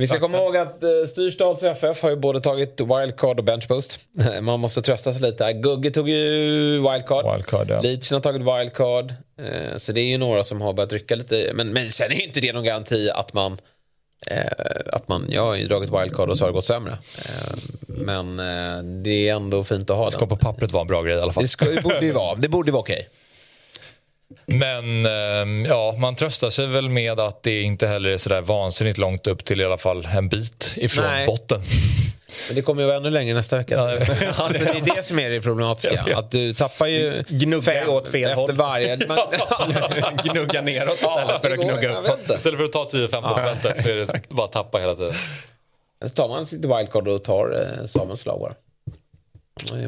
[0.00, 3.98] Vi ska komma ihåg att eh, Styrstads FF har ju både tagit wildcard och benchpost.
[4.42, 5.52] Man måste trösta sig lite.
[5.52, 7.34] Gugge tog ju wildcard.
[7.34, 7.80] wildcard ja.
[7.80, 9.14] Leachen har tagit wildcard.
[9.38, 11.50] Eh, så det är ju några som har börjat rycka lite.
[11.54, 13.58] Men, men sen är ju inte det någon garanti att man
[14.26, 14.46] eh,
[14.92, 16.98] att man, jag har ju dragit wildcard och så har det gått sämre.
[17.86, 18.36] men
[19.02, 20.10] det är ändå fint att ha det.
[20.10, 21.44] ska på pappret vara en bra grej i alla fall.
[21.44, 23.08] Det, ska, det borde ju vara, det borde vara okej.
[23.08, 23.19] Okay.
[24.46, 28.98] Men ehm, ja, man tröstar sig väl med att det inte heller är sådär vansinnigt
[28.98, 31.26] långt upp till i alla fall en bit ifrån Nej.
[31.26, 31.60] botten.
[32.48, 33.74] Men det kommer ju vara ännu längre nästa vecka.
[33.74, 36.16] Ja, alltså, det är det som är det problematiska.
[36.16, 38.96] Att du tappar ju Gnugga åt fel efter varje...
[39.08, 40.16] Man...
[40.24, 42.30] gnugga neråt istället ja, för att gnugga upp.
[42.30, 45.12] Istället för att ta 10-15 på fältet så är det bara att tappa hela tiden.
[46.02, 48.54] Så tar man sitt wildcard och tar eh, Samuels lag bara.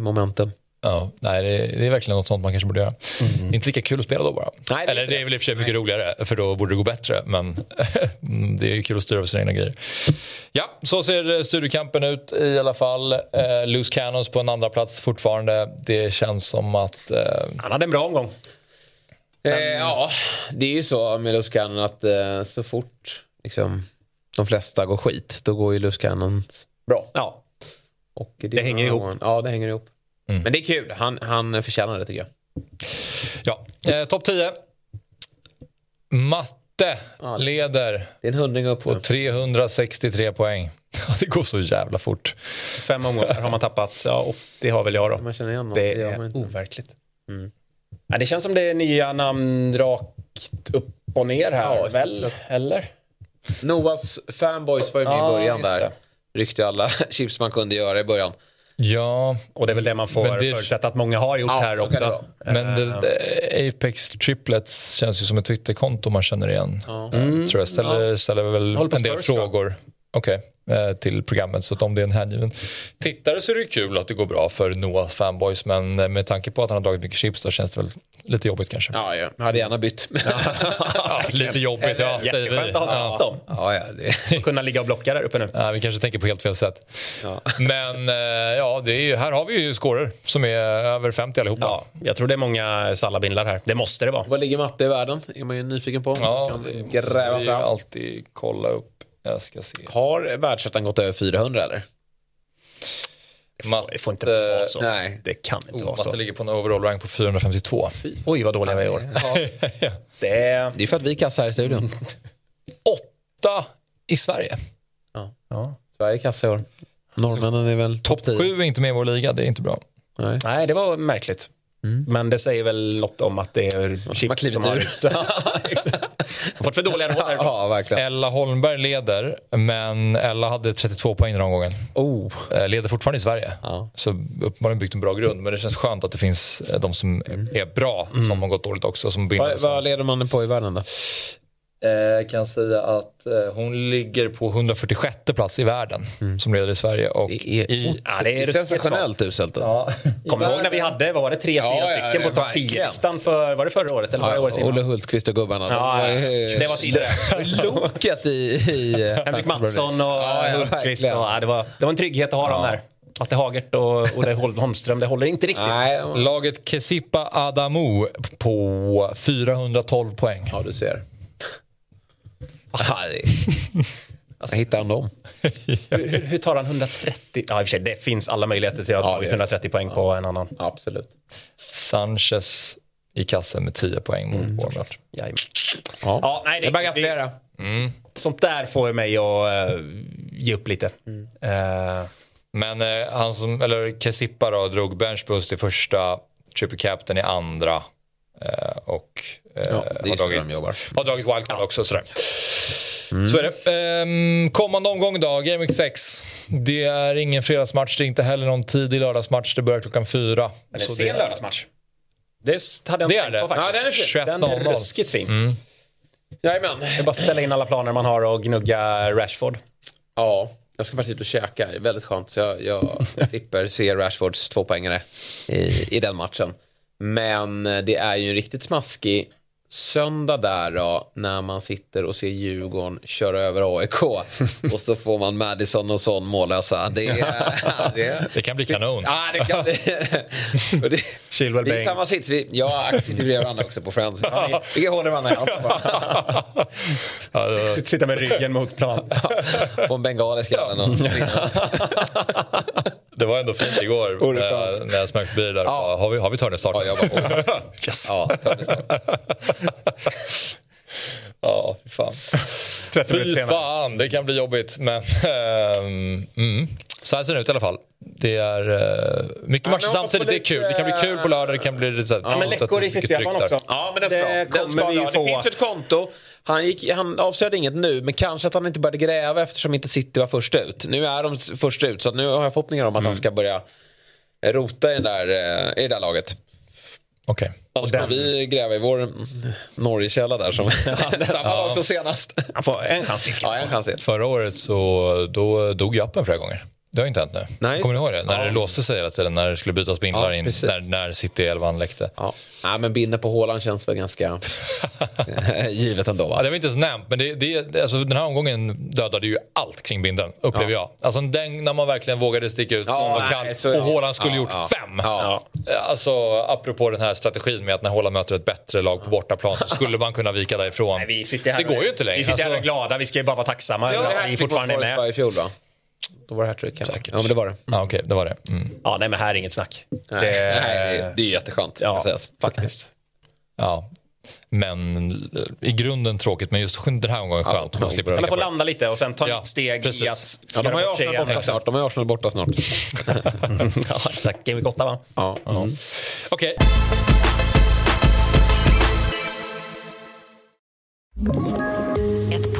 [0.01, 0.51] Momentum.
[0.85, 2.95] Ja, nej, det är, det är, verkligen något sånt man kanske borde göra.
[3.21, 3.51] Mm.
[3.51, 4.51] Det är inte lika kul att spela då bara.
[4.71, 5.83] Nej, det Eller det är väl i och för sig mycket nej.
[5.83, 7.23] roligare för då borde det gå bättre.
[7.27, 7.55] Men
[8.59, 9.75] det är kul att styra över sina egna grejer.
[10.53, 13.13] Ja, så ser studiekampen ut i alla fall.
[13.13, 13.19] Eh,
[13.67, 15.71] Loose Cannons på en andra plats fortfarande.
[15.87, 17.11] Det känns som att...
[17.11, 17.19] Eh...
[17.59, 18.31] Han hade en bra omgång.
[19.45, 20.11] Eh, ja,
[20.53, 23.83] det är ju så med Loose Cannon att eh, så fort liksom,
[24.37, 26.45] de flesta går skit, då går ju Loose Cannon
[26.87, 27.05] bra.
[27.15, 27.45] Ja.
[28.15, 29.15] Och det, det hänger ihop.
[29.21, 29.89] Ja, det hänger ihop.
[30.29, 30.43] Mm.
[30.43, 30.91] Men det är kul.
[30.91, 32.29] Han, han förtjänar det tycker jag.
[33.45, 34.51] Ja, eh, topp 10.
[36.11, 38.07] Matte ja, leder.
[38.21, 38.83] Det är en hundring upp.
[38.83, 40.71] På 363 poäng.
[41.21, 42.35] det går så jävla fort.
[42.81, 44.03] Fem omgångar har man tappat.
[44.05, 44.25] Ja,
[44.59, 45.19] 80 har väl jag då.
[45.19, 46.97] Man känner igen det, det är overkligt.
[47.29, 47.53] Mm.
[48.07, 52.27] Ja, det känns som det är nya namn rakt upp och ner här, ja, väl?
[52.49, 52.85] Eller?
[53.63, 55.91] Noahs fanboys var ju med ja, i början där.
[56.35, 58.33] Ryckte alla chips man kunde göra i början.
[58.83, 59.37] Ja.
[59.53, 60.51] Och det är väl det man får det...
[60.51, 62.25] förutsätta att många har gjort ja, här också.
[62.45, 66.85] Men det, det, Apex Triplets känns ju som ett Twitterkonto man känner igen.
[66.87, 67.13] Ja.
[67.13, 67.49] Mm.
[67.49, 68.17] Tror jag ställer, ja.
[68.17, 69.75] ställer väl en del frågor.
[70.15, 70.37] Okej.
[70.37, 71.65] Okay eh, till programmet.
[71.65, 72.51] Så att om det är en hängiven
[72.99, 75.65] tittare så är det kul att det går bra för Noah fanboys.
[75.65, 77.91] Men eh, med tanke på att han har dragit mycket chips då känns det väl
[78.25, 78.93] lite jobbigt kanske.
[78.93, 80.09] Ja, jag hade gärna bytt.
[80.95, 82.59] ja, lite jobbigt, ja, säger vi.
[82.59, 83.17] att ha ja.
[83.19, 83.41] dem.
[83.47, 84.37] Ja, ja, det...
[84.37, 85.49] Och kunna ligga och blocka där uppe nu.
[85.55, 86.93] Ja, vi kanske tänker på helt fel sätt.
[87.23, 87.41] Ja.
[87.59, 88.15] Men eh,
[88.59, 91.63] ja, det är, här har vi ju scorer som är över 50 allihopa.
[91.67, 93.61] Ja, jag tror det är många Sallabindlar här.
[93.65, 94.25] Det måste det vara.
[94.29, 95.21] Vad ligger matte i världen?
[95.35, 96.17] är man ju nyfiken på.
[96.21, 97.63] Ja, det gräva vi fram.
[97.63, 99.05] alltid kolla upp.
[99.23, 99.77] Jag ska se.
[99.87, 101.83] Har världsettan gått över 400 eller?
[103.65, 104.81] Matte, det får inte vara så.
[104.81, 105.21] Nej.
[105.25, 106.09] Det kan inte oh, vara så.
[106.09, 107.89] Matte ligger på en overall rank på 452.
[107.93, 108.15] Fy.
[108.27, 109.09] Oj, vad dåliga vi är i år.
[109.15, 109.35] Ja.
[110.21, 110.73] det...
[110.77, 111.91] det är för att vi kassar i studion.
[112.83, 113.67] Åtta
[114.07, 114.57] i Sverige.
[115.15, 115.35] Ja.
[115.49, 115.75] ja.
[115.97, 116.65] Sverige kassar i år.
[117.15, 119.63] Norrmännen är väl topp top sju är inte med i vår liga, det är inte
[119.63, 119.81] bra.
[120.19, 121.51] Nej, Nej det var märkligt.
[121.85, 122.05] Mm.
[122.09, 124.81] Men det säger väl något om att det är chips som har
[126.65, 128.07] fått för dåliga råd ja, verkligen.
[128.07, 131.73] Ella Holmberg leder, men Ella hade 32 poäng den omgången.
[131.95, 132.33] Oh.
[132.51, 133.53] Eh, leder fortfarande i Sverige.
[133.63, 133.91] Ja.
[133.95, 134.11] Så
[134.43, 135.43] uppenbarligen byggt en bra grund.
[135.43, 137.49] Men det känns skönt att det finns eh, de som mm.
[137.53, 138.29] är bra, mm.
[138.29, 139.11] som har gått dåligt också.
[139.11, 140.83] Som vad, vad leder man på i världen då?
[141.85, 146.39] Jag kan säga att hon ligger på 146 plats i världen mm.
[146.39, 147.09] som leder i Sverige.
[147.09, 149.57] Och det är, i, ja, det är sensationellt uselt.
[149.57, 149.89] Ja.
[150.29, 152.55] Kommer du ihåg när vi hade, vad var det, tre, fyra ja, stycken på topp
[152.55, 154.15] 10-listan för, var det förra året?
[154.15, 155.69] Eller ja, året Olle Hultqvist och gubbarna.
[155.69, 156.07] Ja,
[156.59, 157.09] det var tidigare.
[157.65, 158.31] Loket i...
[158.31, 161.05] i Henrik Mattsson och ja, Hultqvist.
[161.05, 162.81] Och, ja, det, var, det var en trygghet att ha dem där.
[163.21, 165.67] Atte Hagert och Olle Holmström, det håller inte riktigt.
[165.67, 166.01] Nej.
[166.17, 168.09] Laget Kesipa Adamo
[168.39, 170.49] på 412 poäng.
[170.53, 171.03] Ja, du ser.
[174.43, 175.11] Alltså, hittar han dem?
[175.91, 177.45] hur, hur, tar han 130?
[177.49, 179.89] Ja, i och för sig, det finns alla möjligheter till att ha ja, 130 poäng
[179.89, 179.95] ja.
[179.95, 180.49] på en annan.
[180.59, 181.09] Absolut.
[181.71, 182.79] Sanchez
[183.15, 184.97] i kassen med 10 poäng mot mm, Bournemouth.
[185.11, 185.27] Ja.
[186.03, 187.31] Ja, nej, det, är bara att gratulera.
[187.59, 187.91] Mm.
[188.15, 189.85] Sånt där får mig att uh,
[190.33, 190.91] ge upp lite.
[191.07, 191.23] Mm.
[191.23, 192.07] Uh,
[192.53, 196.19] men uh, han som, eller Kesippa då, drog benchboost i första,
[196.59, 197.83] triple captain i andra
[198.85, 199.23] och
[199.55, 201.65] ja, har, dragit, har dragit wildcard ja.
[201.65, 201.85] också.
[201.85, 202.05] Sådär.
[203.13, 203.29] Mm.
[203.29, 203.73] Så är det.
[203.73, 206.25] Ehm, kommande omgång då, Game Week 6.
[206.47, 209.55] Det är ingen fredagsmatch, det är inte heller någon tidig lördagsmatch.
[209.55, 210.51] Det börjar klockan fyra.
[210.71, 211.67] Men det är en sen lördagsmatch.
[212.45, 214.15] Det hade jag inte tänkt på faktiskt.
[214.15, 214.61] Ja, den är fin.
[214.61, 215.27] Den är ruskigt fin.
[215.27, 215.55] Mm.
[216.43, 216.81] Jajamän.
[216.81, 219.59] Det är bara att ställa in alla planer man har och gnugga Rashford.
[220.17, 221.67] Ja, jag ska faktiskt ut och käka.
[221.67, 222.31] Det är väldigt skönt.
[222.31, 225.03] Så jag, jag slipper se Rashfords tvåpoängare
[225.49, 226.55] i, i den matchen.
[226.99, 229.31] Men det är ju en riktigt smaskig
[229.73, 234.03] söndag där då, när man sitter och ser Djurgården köra över AIK
[234.73, 236.89] och så får man Madison och sån mållösa.
[236.89, 237.07] Det,
[237.95, 239.03] det, det kan bli kanon.
[239.07, 239.79] Ja, det kan bli.
[239.85, 242.29] det, det, det är samma sits.
[242.29, 244.23] Vi, jag aktier bredvid varandra också på Friends.
[244.77, 245.55] Vi håller varandra i handen.
[247.85, 249.11] Sitta med ryggen mot plan.
[249.89, 250.97] Få en bengal i skallen.
[253.23, 255.65] Det var ändå fint igår när, när jag smög förbi där.
[255.65, 255.97] Ja.
[255.99, 256.77] Har vi, har vi Törnestart?
[256.77, 257.53] Ja, jag var på.
[257.87, 258.07] yes.
[258.09, 258.31] Ja,
[261.41, 262.13] Ja, fy fan.
[263.07, 264.79] Fy fan, det kan bli jobbigt.
[264.79, 266.69] Men ähm, mm.
[267.03, 267.79] så här ser det ut i alla fall.
[267.99, 270.29] Det är uh, mycket matcher samtidigt.
[270.29, 270.63] Det är kul.
[270.63, 271.55] Det kan bli kul på lördag.
[271.55, 273.59] Det kan bli lite, ja, men läckor i Cityhalvan också.
[273.69, 275.27] Ja, men det, ska, det kommer ska vi få.
[275.27, 276.11] Det finns ett konto.
[276.45, 279.89] Han, gick, han avslöjade inget nu, men kanske att han inte började gräva eftersom inte
[279.89, 280.85] City var först ut.
[280.89, 283.07] Nu är de först ut, så nu har jag förhoppningar om att mm.
[283.07, 283.63] han ska börja
[284.47, 286.37] rota i, den där, eh, i det där laget.
[287.27, 287.49] Okej.
[287.49, 287.61] Okay.
[287.75, 288.09] Annars den...
[288.09, 289.09] vi gräva i vår
[289.75, 290.71] Norgekälla där som
[291.27, 291.67] samma ja.
[291.69, 292.39] också senast.
[292.55, 293.35] Han får en chans till.
[293.43, 293.99] Ja, en chans till.
[293.99, 296.65] Förra året så då dog ju appen flera gånger.
[296.95, 297.47] Det har inte hänt nu.
[297.59, 297.81] Nej.
[297.81, 298.23] Kommer ni ihåg det?
[298.23, 298.45] När ja.
[298.45, 301.47] det låste sig hela tiden, när det skulle bytas bindlar ja, in, när, när City
[301.47, 302.11] 11 läckte.
[302.17, 302.35] Ja.
[302.63, 304.39] ja, men binden på hålan känns väl ganska
[305.71, 306.35] givet ändå va?
[306.37, 309.37] Ja, det var inte så nämnt, men det, det, alltså, den här omgången dödade ju
[309.53, 310.91] allt kring binden, upplever jag.
[311.01, 314.37] Alltså den när man verkligen vågade sticka ut ja, kan, nej, så, och Håland skulle
[314.37, 315.01] gjort fem.
[315.03, 315.43] Ja.
[315.89, 319.57] Alltså apropå den här strategin med att när Håland möter ett bättre lag på bortaplan
[319.57, 320.99] så skulle man kunna vika därifrån.
[320.99, 322.19] Nej, vi sitter här, det går ju inte längre.
[322.19, 323.95] Vi sitter här alltså, glada, vi ska ju bara vara tacksamma.
[323.95, 325.09] Ja, vi fortfarande är med.
[325.09, 325.51] I fjol, va?
[326.29, 326.87] Då var det hattrick.
[326.87, 327.09] Säkert.
[327.13, 327.57] Ja, men det var det.
[327.65, 328.37] Ja, okej, okay, det var det.
[328.51, 328.71] Mm.
[328.85, 329.87] Ja, nej, men här är inget snack.
[329.91, 331.79] Nej, det, nej, det är jätteskönt.
[331.83, 332.05] Ja,
[332.41, 332.89] faktiskt.
[333.57, 333.91] Ja,
[334.51, 335.11] men
[335.61, 337.71] i grunden tråkigt, men just den här omgången skönt.
[337.75, 340.03] Ja, man slipper man får landa lite och sen ta ja, ett steg precis.
[340.03, 340.39] i att...
[340.55, 341.65] Ja, de har ju Arsenal borta snart.
[341.65, 342.49] De har Arsenal borta snart.
[343.89, 344.45] ja, exakt.
[344.45, 344.99] Game 8, va?
[345.15, 345.39] Ja.
[345.47, 345.77] Mm.
[346.31, 346.55] Okej.
[346.57, 346.63] Okay.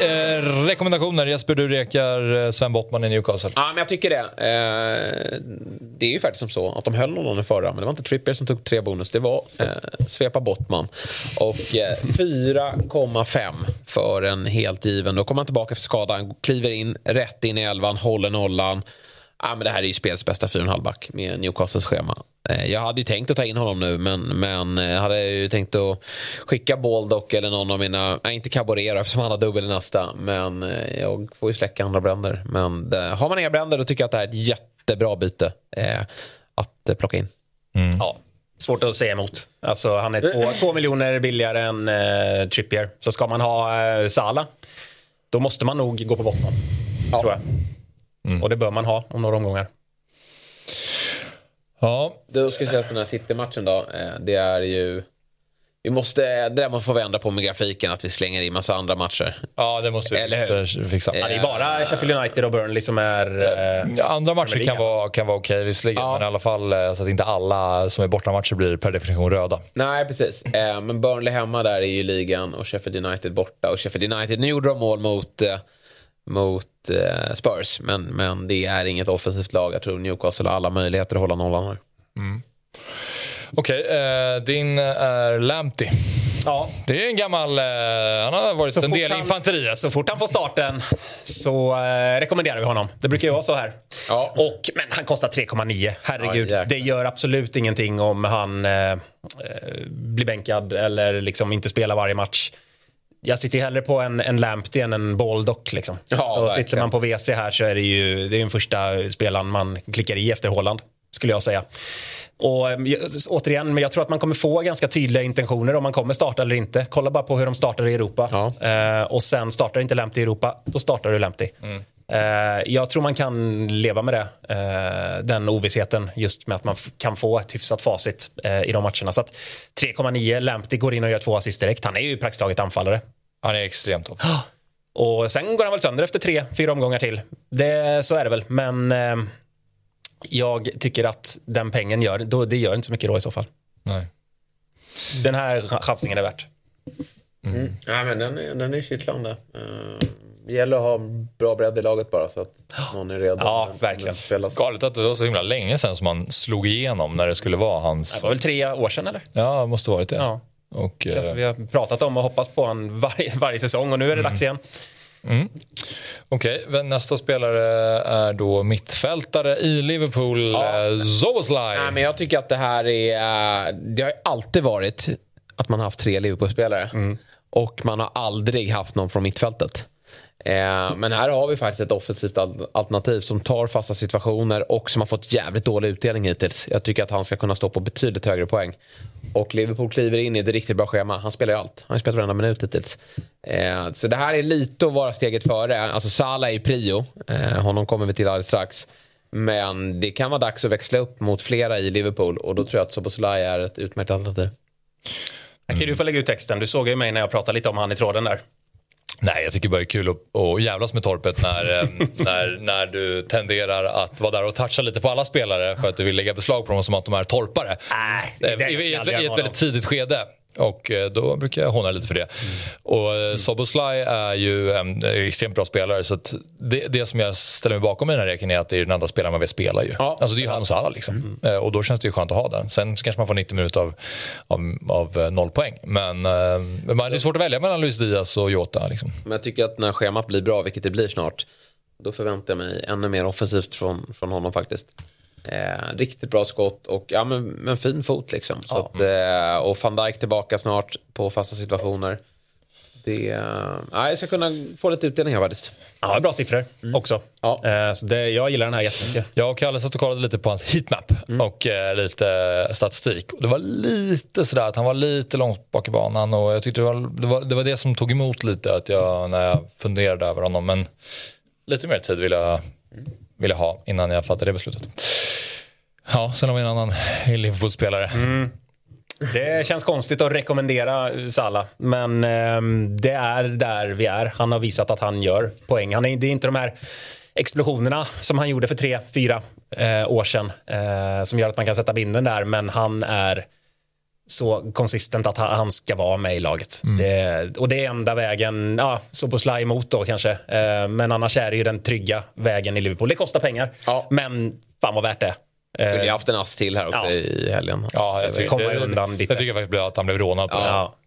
[0.00, 1.26] Eh, rekommendationer.
[1.26, 3.50] Jesper, du rekar eh, Sven Bottman i Newcastle.
[3.54, 4.16] Ja, men jag tycker det.
[4.18, 5.38] Eh,
[5.98, 7.90] det är ju faktiskt som så att de höll någon i förra, men det var
[7.90, 9.10] inte Trippier som tog tre bonus.
[9.10, 9.66] Det var eh,
[10.08, 10.88] Svepa Bottman.
[11.40, 13.52] Och eh, 4,5
[13.86, 15.14] för en helt given.
[15.14, 18.82] Då kommer han tillbaka för skadan, kliver in rätt in i elvan, håller nollan.
[19.42, 22.22] Ja, men det här är ju spels bästa 4,5 back med Newcastles schema.
[22.48, 25.26] Eh, jag hade ju tänkt att ta in honom nu men, men jag eh, hade
[25.26, 26.04] ju tänkt att
[26.46, 30.14] skicka Baldock eller någon av mina, nej inte Caborera eftersom han har dubbel i nästa.
[30.18, 32.42] Men eh, jag får ju släcka andra bränder.
[32.44, 35.16] Men det, har man inga bränder då tycker jag att det här är ett jättebra
[35.16, 36.00] byte eh,
[36.54, 37.28] att plocka in.
[37.74, 37.96] Mm.
[37.98, 38.16] Ja,
[38.58, 39.48] svårt att säga emot.
[39.60, 42.88] Alltså, han är två, två miljoner billigare än eh, Trippier.
[43.00, 44.46] Så ska man ha eh, Sala
[45.30, 46.52] då måste man nog gå på botten.
[47.12, 47.20] Ja.
[47.20, 47.40] Tror jag.
[48.26, 48.42] Mm.
[48.42, 49.66] Och det bör man ha om några omgångar.
[51.80, 52.14] Ja.
[52.28, 55.02] Då ska jag säga att den här City-matchen då, eh, det är ju...
[55.82, 58.74] vi måste, det där måste få ändra på med grafiken, att vi slänger in massa
[58.74, 59.42] andra matcher.
[59.56, 61.16] Ja, det måste vi Eller fixa.
[61.16, 63.42] Ja, det är bara Sheffield United och Burnley som är...
[63.42, 66.12] Eh, ja, andra matcher kan vara, kan vara okej visserligen, ja.
[66.12, 69.30] men i alla fall eh, så att inte alla som är bortamatcher blir per definition
[69.30, 69.60] röda.
[69.74, 70.42] Nej, precis.
[70.42, 73.70] Eh, men Burnley hemma där är ju ligan och Sheffield United borta.
[73.70, 75.58] Och Sheffield United, nu gjorde de mål mot eh,
[76.86, 77.80] mot eh, Spurs.
[77.80, 79.74] Men, men det är inget offensivt lag.
[79.74, 81.78] Jag tror Newcastle har alla möjligheter att hålla nollan här.
[82.16, 82.42] Mm.
[83.56, 85.88] Okej, okay, eh, din är Lamptey.
[86.44, 86.70] Ja.
[86.86, 87.58] Det är en gammal...
[87.58, 87.64] Eh,
[88.24, 89.78] han har varit så en del i infanteriet.
[89.78, 90.82] Så fort han får starten
[91.24, 92.88] så eh, rekommenderar vi honom.
[93.00, 93.72] Det brukar ju vara så här.
[94.08, 94.34] Ja.
[94.36, 95.92] Och, men han kostar 3,9.
[96.02, 96.50] Herregud.
[96.50, 98.98] Ja, det gör absolut ingenting om han eh, eh,
[99.86, 102.52] blir bänkad eller liksom inte spelar varje match.
[103.26, 105.72] Jag sitter hellre på en, en Lamptey än en Baldock.
[105.72, 105.98] Liksom.
[106.08, 106.64] Ja, så verkligen.
[106.64, 109.78] sitter man på WC här så är det ju det är den första spelaren man
[109.92, 110.82] klickar i efter Håland.
[111.10, 111.64] Skulle jag säga.
[112.38, 112.78] Och eh,
[113.28, 116.42] återigen, men jag tror att man kommer få ganska tydliga intentioner om man kommer starta
[116.42, 116.86] eller inte.
[116.90, 118.28] Kolla bara på hur de startar i Europa.
[118.32, 118.68] Ja.
[118.68, 121.48] Eh, och sen startar inte Lamptey i Europa, då startar du Lamptey.
[121.62, 121.82] Mm.
[122.12, 126.76] Eh, jag tror man kan leva med det, eh, den ovissheten, just med att man
[126.98, 129.12] kan få ett hyfsat facit eh, i de matcherna.
[129.12, 129.22] Så
[129.80, 131.84] 3,9, Lamptey går in och gör två assist direkt.
[131.84, 133.00] Han är ju praktiskt taget anfallare.
[133.46, 134.22] Han är extremt topp.
[134.94, 137.20] Och sen går han väl sönder efter tre, fyra omgångar till.
[137.50, 139.16] Det, så är det väl, men eh,
[140.28, 143.30] jag tycker att den pengen gör, då, det gör inte så mycket då i så
[143.30, 143.44] fall.
[143.82, 144.06] Nej.
[145.24, 146.46] Den här chansningen är värt.
[147.44, 147.60] Mm.
[147.60, 147.76] Mm.
[147.86, 149.30] Ja, men den är, den är kittlande.
[149.30, 150.08] Uh,
[150.46, 150.98] det gäller att ha
[151.38, 152.54] bra bredd i laget bara så att
[152.94, 153.40] någon är redo.
[153.40, 154.14] Ja, verkligen.
[154.56, 157.56] Galet att det var så himla länge sedan som man slog igenom när det skulle
[157.56, 158.14] vara hans...
[158.14, 159.22] Det var väl tre år sedan eller?
[159.32, 160.16] Ja, det måste varit det.
[160.16, 160.40] Ja.
[160.74, 163.92] Och, det känns som vi har pratat om och hoppats på honom varje, varje säsong
[163.92, 164.30] och nu är det mm.
[164.30, 164.58] dags igen.
[165.24, 165.48] Mm.
[166.28, 166.82] Okej, okay.
[166.82, 167.62] nästa spelare
[168.02, 170.86] är då mittfältare i Liverpool, ja.
[170.86, 171.78] Eh, Zoboslaj.
[171.78, 173.72] Nej, men jag tycker att det här är...
[173.72, 175.08] Det har alltid varit
[175.56, 176.90] att man har haft tre Liverpool-spelare.
[176.94, 177.18] Mm.
[177.50, 179.88] Och man har aldrig haft någon från mittfältet.
[180.44, 182.38] Eh, men här har vi faktiskt ett offensivt
[182.72, 186.68] alternativ som tar fasta situationer och som har fått jävligt dålig utdelning hittills.
[186.70, 188.74] Jag tycker att han ska kunna stå på betydligt högre poäng.
[189.36, 191.18] Och Liverpool kliver in i ett riktigt bra schema.
[191.18, 191.84] Han spelar ju allt.
[191.86, 192.98] Han har spelat varenda minut hittills.
[193.46, 195.80] Eh, så det här är lite att vara steget före.
[195.80, 197.04] Alltså Salah är prio.
[197.26, 198.88] Eh, honom kommer vi till alldeles strax.
[199.30, 202.78] Men det kan vara dags att växla upp mot flera i Liverpool och då tror
[202.78, 204.48] jag att Soboslaj är ett utmärkt alternativ.
[205.66, 205.86] Mm.
[205.86, 206.58] du får lägga ut texten.
[206.58, 208.40] Du såg ju mig när jag pratade lite om han i tråden där.
[209.20, 212.58] Nej, jag tycker bara det är kul att, att jävlas med torpet när, eh, när,
[212.60, 216.04] när du tenderar att vara där och toucha lite på alla spelare för att du
[216.04, 217.76] vill lägga beslag på dem som att de är torpare.
[218.40, 220.18] Äh, I, i, ett, I ett väldigt tidigt skede.
[220.58, 222.20] Och eh, då brukar jag håna lite för det.
[222.20, 222.54] Mm.
[222.82, 223.38] Och eh, mm.
[223.38, 226.04] Soboslaj är ju en extremt bra spelare.
[226.04, 226.18] Så
[226.58, 228.80] det, det som jag ställer mig bakom i den här reken är att det är
[228.80, 229.84] den enda spelaren man vill spela.
[229.84, 229.94] Ju.
[229.98, 230.18] Ja.
[230.20, 231.38] Alltså det är ju han och Salah liksom.
[231.42, 231.62] Mm.
[231.62, 232.68] Och då känns det ju skönt att ha den.
[232.68, 233.94] Sen kanske man får 90 minuter av,
[234.46, 235.74] av, av noll poäng.
[235.82, 238.86] Men, men det är svårt att välja mellan Luis Diaz och Jota.
[238.88, 239.12] Liksom.
[239.22, 241.46] Men jag tycker att när schemat blir bra, vilket det blir snart,
[242.04, 244.88] då förväntar jag mig ännu mer offensivt från, från honom faktiskt.
[245.48, 248.62] Eh, riktigt bra skott och ja, men, men fin fot liksom.
[248.62, 248.90] Så ja.
[248.94, 252.18] att, eh, och van Dijk tillbaka snart på fasta situationer.
[253.06, 255.72] Det, eh, jag ska kunna få lite utdelning här faktiskt.
[256.00, 256.94] Ja, bra siffror mm.
[256.94, 257.20] också.
[257.40, 257.60] Ja.
[257.64, 259.26] Eh, så det, jag gillar den här jättemycket.
[259.34, 261.40] Jag och Kalle satt och kollade lite på hans heatmap mm.
[261.40, 263.32] och eh, lite statistik.
[263.32, 266.62] Och det var lite sådär att han var lite långt bak i banan och jag
[266.62, 269.46] tyckte det var det, var, det, var det som tog emot lite att jag, när
[269.46, 270.66] jag funderade över honom.
[270.66, 270.86] Men
[271.66, 272.60] lite mer tid vill jag,
[273.38, 274.82] ville ha innan jag fattade det beslutet.
[276.12, 276.92] Ja, sen har vi en annan
[277.26, 278.06] Liverpool-spelare.
[278.06, 278.50] Mm.
[279.32, 282.60] Det känns konstigt att rekommendera Salah, men eh,
[283.00, 284.32] det är där vi är.
[284.34, 285.94] Han har visat att han gör poäng.
[285.94, 286.74] Han är, det är inte de här
[287.34, 291.66] explosionerna som han gjorde för tre, fyra eh, år sedan eh, som gör att man
[291.66, 293.44] kan sätta binden där, men han är
[294.26, 296.82] så konsistent att han ska vara med i laget.
[296.84, 296.96] Mm.
[296.96, 300.30] Det, och det är enda vägen, ja, så på slaj emot då kanske.
[300.30, 303.08] Eh, men annars är det ju den trygga vägen i Liverpool.
[303.08, 304.06] Det kostar pengar, ja.
[304.10, 305.34] men fan vad värt det
[305.78, 307.10] skulle ju haft en ass till här också ja.
[307.10, 307.88] i helgen.
[307.92, 309.32] Ja, jag tycker, det, undan lite.
[309.32, 310.96] Jag tycker faktiskt att han blev rånad på ja.
[310.96, 311.06] det.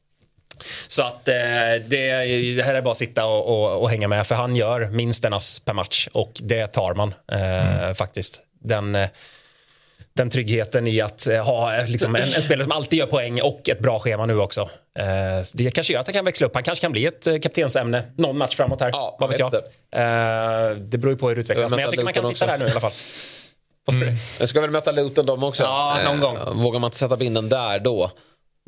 [0.88, 4.28] Så att eh, det, det, här är bara att sitta och, och, och, hänga med
[4.28, 7.96] för han gör minst en ass per match och det tar man eh, mm.
[7.96, 8.42] faktiskt.
[8.62, 9.10] Den, eh,
[10.20, 13.70] den tryggheten i att eh, ha liksom, en, en, spelare som alltid gör poäng och
[13.70, 14.62] ett bra schema nu också.
[15.00, 15.06] Eh,
[15.54, 16.54] det kanske gör att han kan växla upp.
[16.54, 18.90] Han kanske kan bli ett kaptensämne någon match framåt här.
[18.90, 19.52] Ja, Vad vet jag.
[19.52, 19.64] Det.
[20.80, 21.72] det beror ju på hur det utvecklas.
[21.72, 22.92] Men jag tycker man kan sitta där nu i alla fall.
[23.94, 24.16] Mm.
[24.40, 25.64] Jag ska väl möta Luton de också.
[25.64, 26.36] Ja, någon gång.
[26.36, 28.12] Eh, vågar man inte sätta binden där då,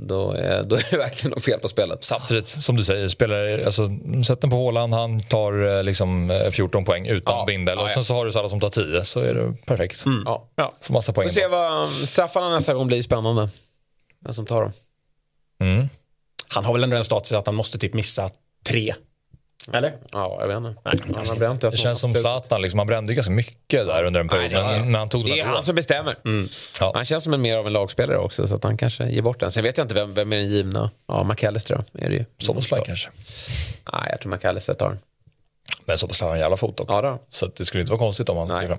[0.02, 2.04] då är, då är det verkligen något fel på spelet.
[2.04, 3.90] Samtidigt, som du säger, spelar, alltså,
[4.28, 7.78] sätt den på Håland, han tar eh, liksom, 14 eh, poäng utan ja, bindel.
[7.78, 10.06] Ja, och sen så har du alla som tar 10, så är det perfekt.
[10.06, 10.24] Mm.
[10.26, 10.50] Ja.
[10.56, 11.28] Ja, får massa poäng.
[11.28, 13.50] Vi får se vad straffarna nästa gång blir spännande.
[14.24, 14.72] Vem som tar dem.
[15.62, 15.90] Mm.
[16.48, 18.30] han har väl ändå en status att han måste typ missa
[18.66, 18.94] tre
[19.74, 19.94] eller?
[20.12, 20.76] Ja, jag vet inte.
[20.86, 24.20] Nej, han har bränt det känns som Zlatan, liksom, han brände ganska mycket där under
[24.20, 24.52] en period.
[24.52, 26.16] Nej, men, men han tog det är han som bestämmer.
[26.26, 26.50] Mm.
[26.80, 26.92] Ja.
[26.96, 29.40] Han känns som en mer av en lagspelare också, så att han kanske ger bort
[29.40, 29.52] den.
[29.52, 30.92] Sen vet jag inte vem, vem är den givna.
[31.08, 32.26] Ja, McAllister är det ju.
[32.38, 33.10] Soboslaj kanske?
[33.94, 35.00] Nej, jag tror McAllister tar den.
[35.86, 36.94] Men Soboslaj har en jävla fot också.
[36.94, 37.20] Ja, då.
[37.30, 38.78] Så det skulle inte vara konstigt om han Nej.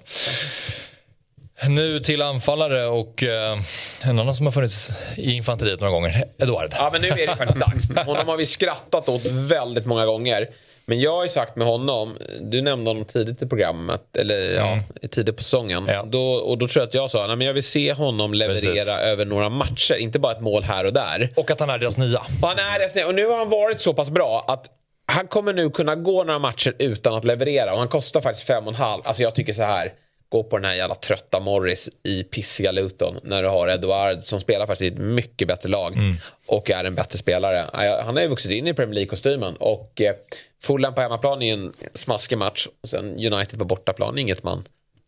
[1.68, 3.58] Nu till anfallare och eh,
[4.02, 6.72] en annan som har funnits i infanteriet några gånger, Eduard.
[6.78, 8.06] Ja, men nu är det faktiskt dags.
[8.06, 10.48] Honom har vi skrattat åt väldigt många gånger.
[10.86, 14.72] Men jag har ju sagt med honom, du nämnde honom tidigt i programmet, eller ja,
[14.72, 14.84] mm.
[15.10, 15.84] tidigt på säsongen.
[15.88, 16.04] Ja.
[16.06, 18.88] Då, och då tror jag att jag sa, att jag vill se honom leverera Precis.
[18.88, 21.28] över några matcher, inte bara ett mål här och där.
[21.36, 22.18] Och att han är deras nya.
[22.42, 23.06] Och han är deras nya.
[23.06, 24.66] Och nu har han varit så pass bra att
[25.06, 27.72] han kommer nu kunna gå några matcher utan att leverera.
[27.72, 29.02] Och han kostar faktiskt fem och en halv.
[29.04, 29.92] Alltså jag tycker så här
[30.32, 34.40] gå på den här jävla trötta Morris i pissiga Luton när du har Eduard som
[34.40, 36.16] spelar faktiskt i ett mycket bättre lag mm.
[36.46, 37.66] och är en bättre spelare.
[38.04, 40.14] Han har ju vuxit in i Premier League-kostymen och eh,
[40.62, 44.64] Fulham på hemmaplan är en smaskig match och sen United på bortaplan inget man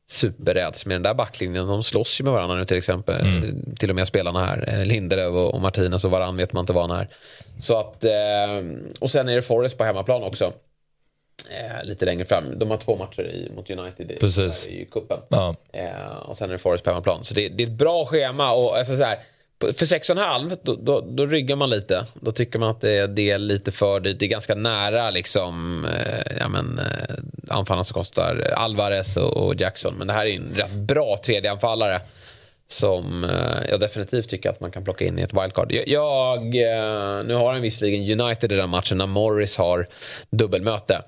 [0.06, 1.66] superräds med den där backlinjen.
[1.66, 3.20] De slåss ju med varandra nu till exempel.
[3.20, 3.74] Mm.
[3.78, 4.64] Till och med spelarna här.
[4.68, 7.08] Eh, Lindelöf och Martinez och varann vet man inte vad han är.
[7.60, 8.10] Så att, eh,
[8.98, 10.52] och sen är det Forrest på hemmaplan också
[11.50, 12.58] eh, lite längre fram.
[12.58, 14.66] De har två matcher i, mot United i, Precis.
[14.66, 15.18] i cupen.
[15.28, 15.56] Ja.
[15.72, 17.24] Eh, och sen är det Forest på hemmaplan.
[17.24, 18.52] Så det, det, är ett bra schema.
[18.52, 19.18] Och, alltså, så här,
[19.60, 22.06] för 6,5 då, då, då ryggar man lite.
[22.14, 24.18] Då tycker man att det, det är lite för dyrt.
[24.18, 27.14] Det är ganska nära liksom, eh, ja, men, eh,
[27.48, 29.94] anfallarna som kostar Alvarez och, och, Jackson.
[29.98, 32.00] Men det här är en rätt bra tredje anfallare
[32.66, 35.72] som eh, jag definitivt tycker att man kan plocka in i ett wildcard.
[35.72, 39.86] Jag, jag eh, nu har han visserligen United i den matchen när Morris har
[40.30, 41.02] dubbelmöte.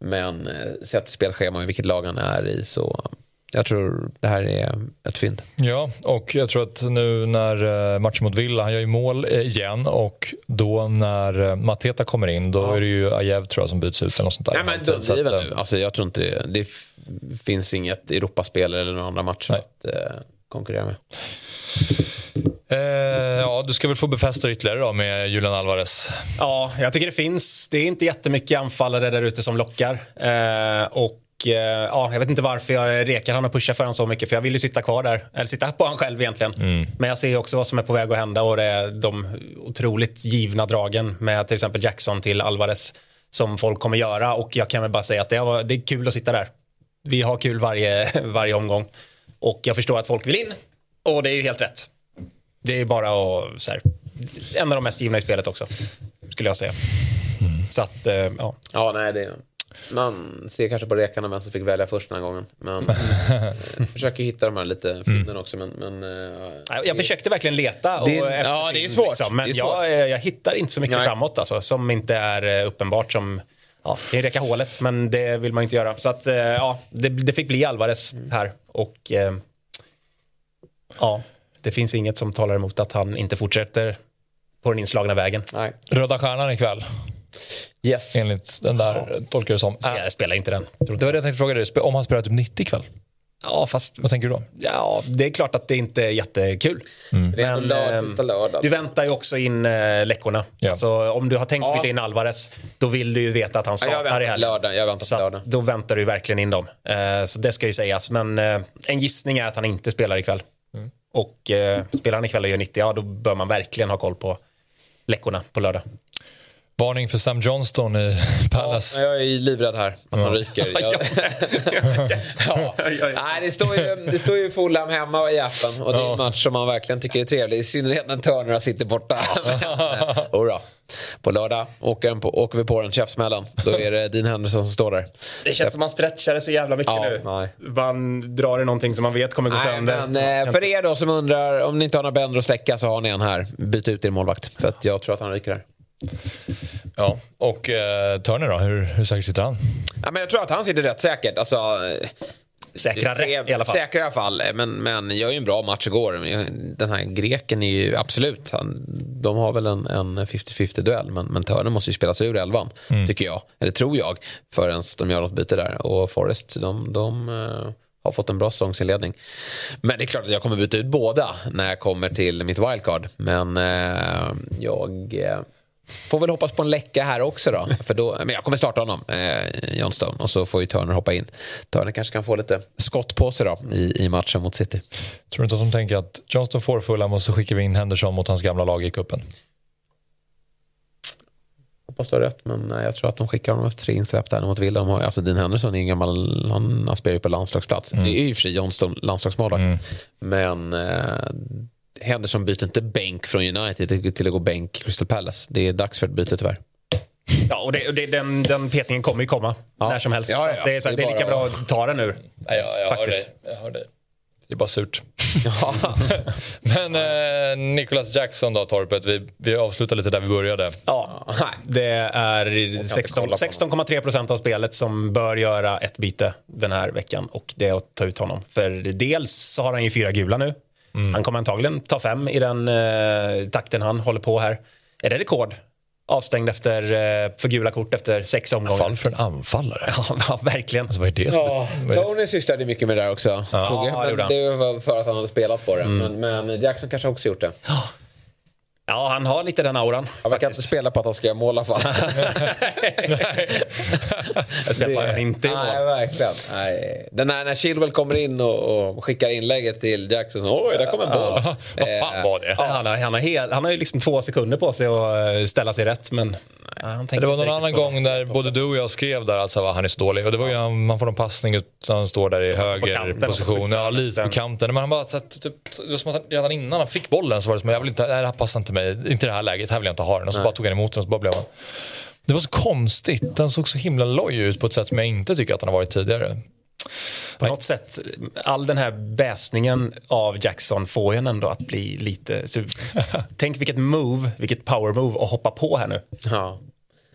[0.00, 3.10] Men eh, sett till spelschema och vilket lag han är i så
[3.52, 4.74] jag tror det här är
[5.08, 5.42] ett fynd.
[5.56, 9.86] Ja, och jag tror att nu när matchen mot Villa, han gör ju mål igen
[9.86, 12.76] och då när Mateta kommer in då ja.
[12.76, 14.64] är det ju Ajev tror jag som byts ut eller något sånt där.
[14.64, 15.54] Nej, men är nu.
[15.54, 16.66] Alltså, jag tror inte det, det
[17.44, 19.60] finns inget Europaspel eller några andra matcher Nej.
[19.60, 19.84] att
[20.48, 20.94] konkurrera med.
[22.70, 22.78] Eh,
[23.40, 26.10] ja, du ska väl få befästa ytterligare då med Julian Alvarez.
[26.38, 27.68] Ja, jag tycker det finns.
[27.68, 29.92] Det är inte jättemycket anfallare där ute som lockar.
[30.16, 31.52] Eh, och eh,
[31.84, 34.36] ja, jag vet inte varför jag rekar han och pushar för honom så mycket för
[34.36, 35.24] jag vill ju sitta kvar där.
[35.34, 36.54] Eller sitta på honom själv egentligen.
[36.54, 36.86] Mm.
[36.98, 39.26] Men jag ser också vad som är på väg att hända och det är de
[39.56, 42.94] otroligt givna dragen med till exempel Jackson till Alvarez
[43.30, 45.80] som folk kommer göra och jag kan väl bara säga att det, var, det är
[45.80, 46.48] kul att sitta där.
[47.08, 48.86] Vi har kul varje, varje omgång
[49.40, 50.54] och jag förstår att folk vill in
[51.02, 51.90] och det är ju helt rätt.
[52.62, 53.80] Det är bara att, så här,
[54.54, 55.66] en av de mest givna i spelet också,
[56.30, 56.72] skulle jag säga.
[57.40, 57.52] Mm.
[57.70, 58.56] Så att, eh, ja.
[58.72, 59.30] Ja, nej, det,
[59.92, 62.46] man ser kanske på rekarna vem som fick välja först den här gången.
[62.58, 65.36] Men eh, försöker hitta de här lite fynden mm.
[65.36, 65.56] också.
[65.56, 68.00] Men, men, eh, jag försökte verkligen leta.
[68.00, 69.08] Och det, ja, det är svårt.
[69.08, 69.68] Liksom, men är svårt.
[69.68, 71.06] Jag, eh, jag hittar inte så mycket nej.
[71.06, 73.40] framåt alltså, som inte är eh, uppenbart som
[73.88, 75.96] Ja, det är reka hålet, men det vill man inte göra.
[75.96, 78.52] Så att, ja, det, det fick bli Alvarez här.
[78.66, 79.12] Och
[81.00, 81.22] ja,
[81.60, 83.96] det finns inget som talar emot att han inte fortsätter
[84.62, 85.42] på den inslagna vägen.
[85.52, 85.72] Nej.
[85.90, 86.84] Röda stjärnan ikväll.
[87.82, 88.16] Yes.
[88.16, 89.18] Enligt den där, ja.
[89.30, 89.76] tolkar du som.
[89.80, 90.66] Jag spelar inte den.
[90.78, 92.82] Det var det jag tänkte fråga dig, om han spelar typ 90 ikväll?
[93.42, 93.98] Ja, fast...
[93.98, 94.42] Vad tänker du då?
[94.58, 96.82] Ja, det är klart att det inte är jättekul.
[97.12, 97.30] Mm.
[97.30, 98.62] Men, lördag, eh, lördag.
[98.62, 100.44] Du väntar ju också in äh, läckorna.
[100.58, 100.74] Ja.
[100.74, 101.74] Så om du har tänkt ja.
[101.74, 104.74] byta in Alvarez, då vill du ju veta att han startar ja, i helgen.
[104.74, 105.40] Jag väntar på lördag.
[105.44, 106.66] Då väntar du verkligen in dem.
[106.90, 108.10] Uh, så det ska ju sägas.
[108.10, 110.42] Men uh, en gissning är att han inte spelar ikväll.
[110.74, 110.90] Mm.
[111.12, 114.14] Och eh, spelar han ikväll och gör 90, ja då bör man verkligen ha koll
[114.14, 114.38] på
[115.06, 115.82] läckorna på lördag.
[116.80, 118.16] Varning för Sam Johnston i
[118.50, 119.02] Palace.
[119.02, 120.74] Ja, jag är livrädd här att han ryker.
[120.80, 120.94] Jag...
[122.46, 122.74] ja.
[123.14, 126.18] Nej, det står ju, det står ju Fulham hemma i appen och det är en
[126.18, 127.58] match som man verkligen tycker är trevlig.
[127.58, 129.16] I synnerhet när Turner sitter borta.
[130.32, 130.60] Hurra.
[131.22, 133.46] På lördag åker, på, åker vi på den käftsmällen.
[133.64, 135.06] Då är det Dean Henderson som står där.
[135.44, 137.20] Det känns som man stretchar det så jävla mycket ja, nu.
[137.24, 137.48] Nej.
[137.58, 140.06] Man drar i någonting som man vet kommer gå nej, sönder.
[140.06, 142.78] Men, eh, för er då som undrar, om ni inte har några bränder att släcka
[142.78, 143.46] så har ni en här.
[143.58, 144.60] Byt ut er målvakt.
[144.60, 145.64] För att jag tror att han ryker här.
[146.96, 148.58] Ja, och eh, Turner då?
[148.58, 149.56] Hur, hur säkert sitter han?
[150.02, 151.38] Ja, men jag tror att han sitter rätt säkert.
[151.38, 151.78] Alltså,
[152.74, 153.74] Säkrare i alla fall.
[153.74, 156.18] Säkrare i alla fall, men, men gör ju en bra match igår.
[156.76, 158.84] Den här greken är ju absolut, han,
[159.22, 162.36] de har väl en, en 50-50 duell men, men Turner måste ju spela sig ur
[162.36, 163.06] elvan, mm.
[163.06, 163.42] tycker jag.
[163.60, 164.18] Eller tror jag,
[164.54, 165.86] förrän de gör något byte där.
[165.86, 167.70] Och Forrest, de, de uh,
[168.04, 169.14] har fått en bra säsongsinledning.
[169.80, 172.58] Men det är klart att jag kommer byta ut båda när jag kommer till mitt
[172.58, 173.08] wildcard.
[173.16, 175.14] Men uh, jag...
[175.14, 175.42] Uh,
[175.88, 177.66] Får väl hoppas på en läcka här också då.
[177.84, 180.16] För då men jag kommer starta honom, eh, Johnston.
[180.18, 181.24] Och så får ju Turner hoppa in.
[181.70, 184.80] Turner kanske kan få lite skott på sig då i, i matchen mot City.
[185.30, 187.76] Tror du inte att de tänker att Johnston får Fulham och så skickar vi in
[187.76, 189.22] Henderson mot hans gamla lag i kuppen?
[191.98, 192.44] hoppas du har rätt.
[192.44, 194.80] Men jag tror att de skickar honom efter tre insläpp där mot Villa.
[194.80, 197.92] Alltså Dean Henderson är en gammal, han aspirerar ju på landslagsplats.
[197.92, 198.04] Mm.
[198.04, 199.62] Det är ju för sig Johnston, landslagsmålvakt.
[199.62, 199.78] Mm.
[200.18, 201.30] Men eh,
[202.00, 205.48] Henderson byter inte bänk från United till att gå bänk Crystal Palace.
[205.50, 206.58] Det är dags för ett byte tyvärr.
[207.48, 209.88] Ja, och, det, och det, den, den petningen kommer ju komma ja.
[209.88, 210.30] när som helst.
[210.30, 212.14] Ja, ja, det, är så, det, är det är lika bra att ta den nu.
[212.46, 213.28] Ja, jag, jag faktiskt.
[213.44, 213.50] Hör.
[213.52, 213.84] Jag hör dig.
[214.48, 215.02] Det är bara surt.
[216.60, 219.04] Men eh, Nicholas Jackson då, Torpet.
[219.04, 220.70] Vi, vi avslutar lite där vi började.
[220.84, 221.26] Ja,
[221.62, 227.54] det är 16,3 procent av spelet som bör göra ett byte den här veckan och
[227.56, 228.42] det är att ta ut honom.
[228.50, 230.54] För dels så har han ju fyra gula nu.
[230.94, 231.14] Mm.
[231.14, 234.60] Han kommer antagligen ta fem i den eh, takten han håller på här.
[235.02, 235.54] Är det rekord
[236.08, 238.78] avstängd efter, eh, för gula kort efter sex omgångar.
[238.78, 239.92] Fall för en anfallare.
[240.08, 240.86] Ja, ja verkligen.
[240.86, 243.44] Alltså, vad är det ja, Tony sysslade mycket med det där också.
[243.52, 245.82] Ja, men det var för att han hade spelat på det.
[245.82, 246.20] Mm.
[246.20, 247.50] Men, men, Jackson kanske också gjort det.
[247.66, 247.82] Ja.
[248.88, 250.08] Ja, han har lite den auran.
[250.22, 251.80] Han verkar inte spela på att han ska göra mål i alla fall.
[254.66, 255.56] jag spelar på att han inte mål.
[255.56, 256.32] Nej, verkligen.
[256.52, 257.08] Nej.
[257.12, 260.42] Den här, när Chilwell kommer in och, och skickar inlägget till Jackson.
[260.44, 261.40] Oj, där kom en boll.
[261.44, 261.56] Ja.
[261.76, 262.54] Vad fan var det?
[262.58, 262.64] Ja.
[262.64, 265.44] Han, har, han, har hel, han har ju liksom två sekunder på sig att eh,
[265.44, 266.12] ställa sig rätt.
[266.12, 266.36] Men
[267.10, 269.84] det var någon annan gång där både du och jag skrev där alltså, att han
[269.84, 270.26] är så dålig.
[270.26, 273.72] Och det var ju, man får en passning ut, han står där i höger position.
[273.72, 274.74] Ja, lite på kanten.
[274.74, 277.48] Men han bara, så typ, det var som att redan innan han fick bollen så
[277.48, 279.12] var det som att jag vill inte, det här passar inte mig.
[279.12, 280.28] Inte det här läget, här vill jag inte ha den.
[280.28, 280.44] Och så Nej.
[280.44, 281.44] bara tog han emot den och så bara blev han.
[282.26, 283.36] Det var så konstigt.
[283.36, 285.68] Den såg så himla loj ut på ett sätt som jag inte tycker att han
[285.68, 286.36] har varit tidigare.
[287.38, 287.98] På något sätt,
[288.44, 292.44] all den här bäsningen av Jackson får ju ändå att bli lite...
[293.36, 296.00] tänk vilket move, vilket power move att hoppa på här nu.
[296.10, 296.58] Ja.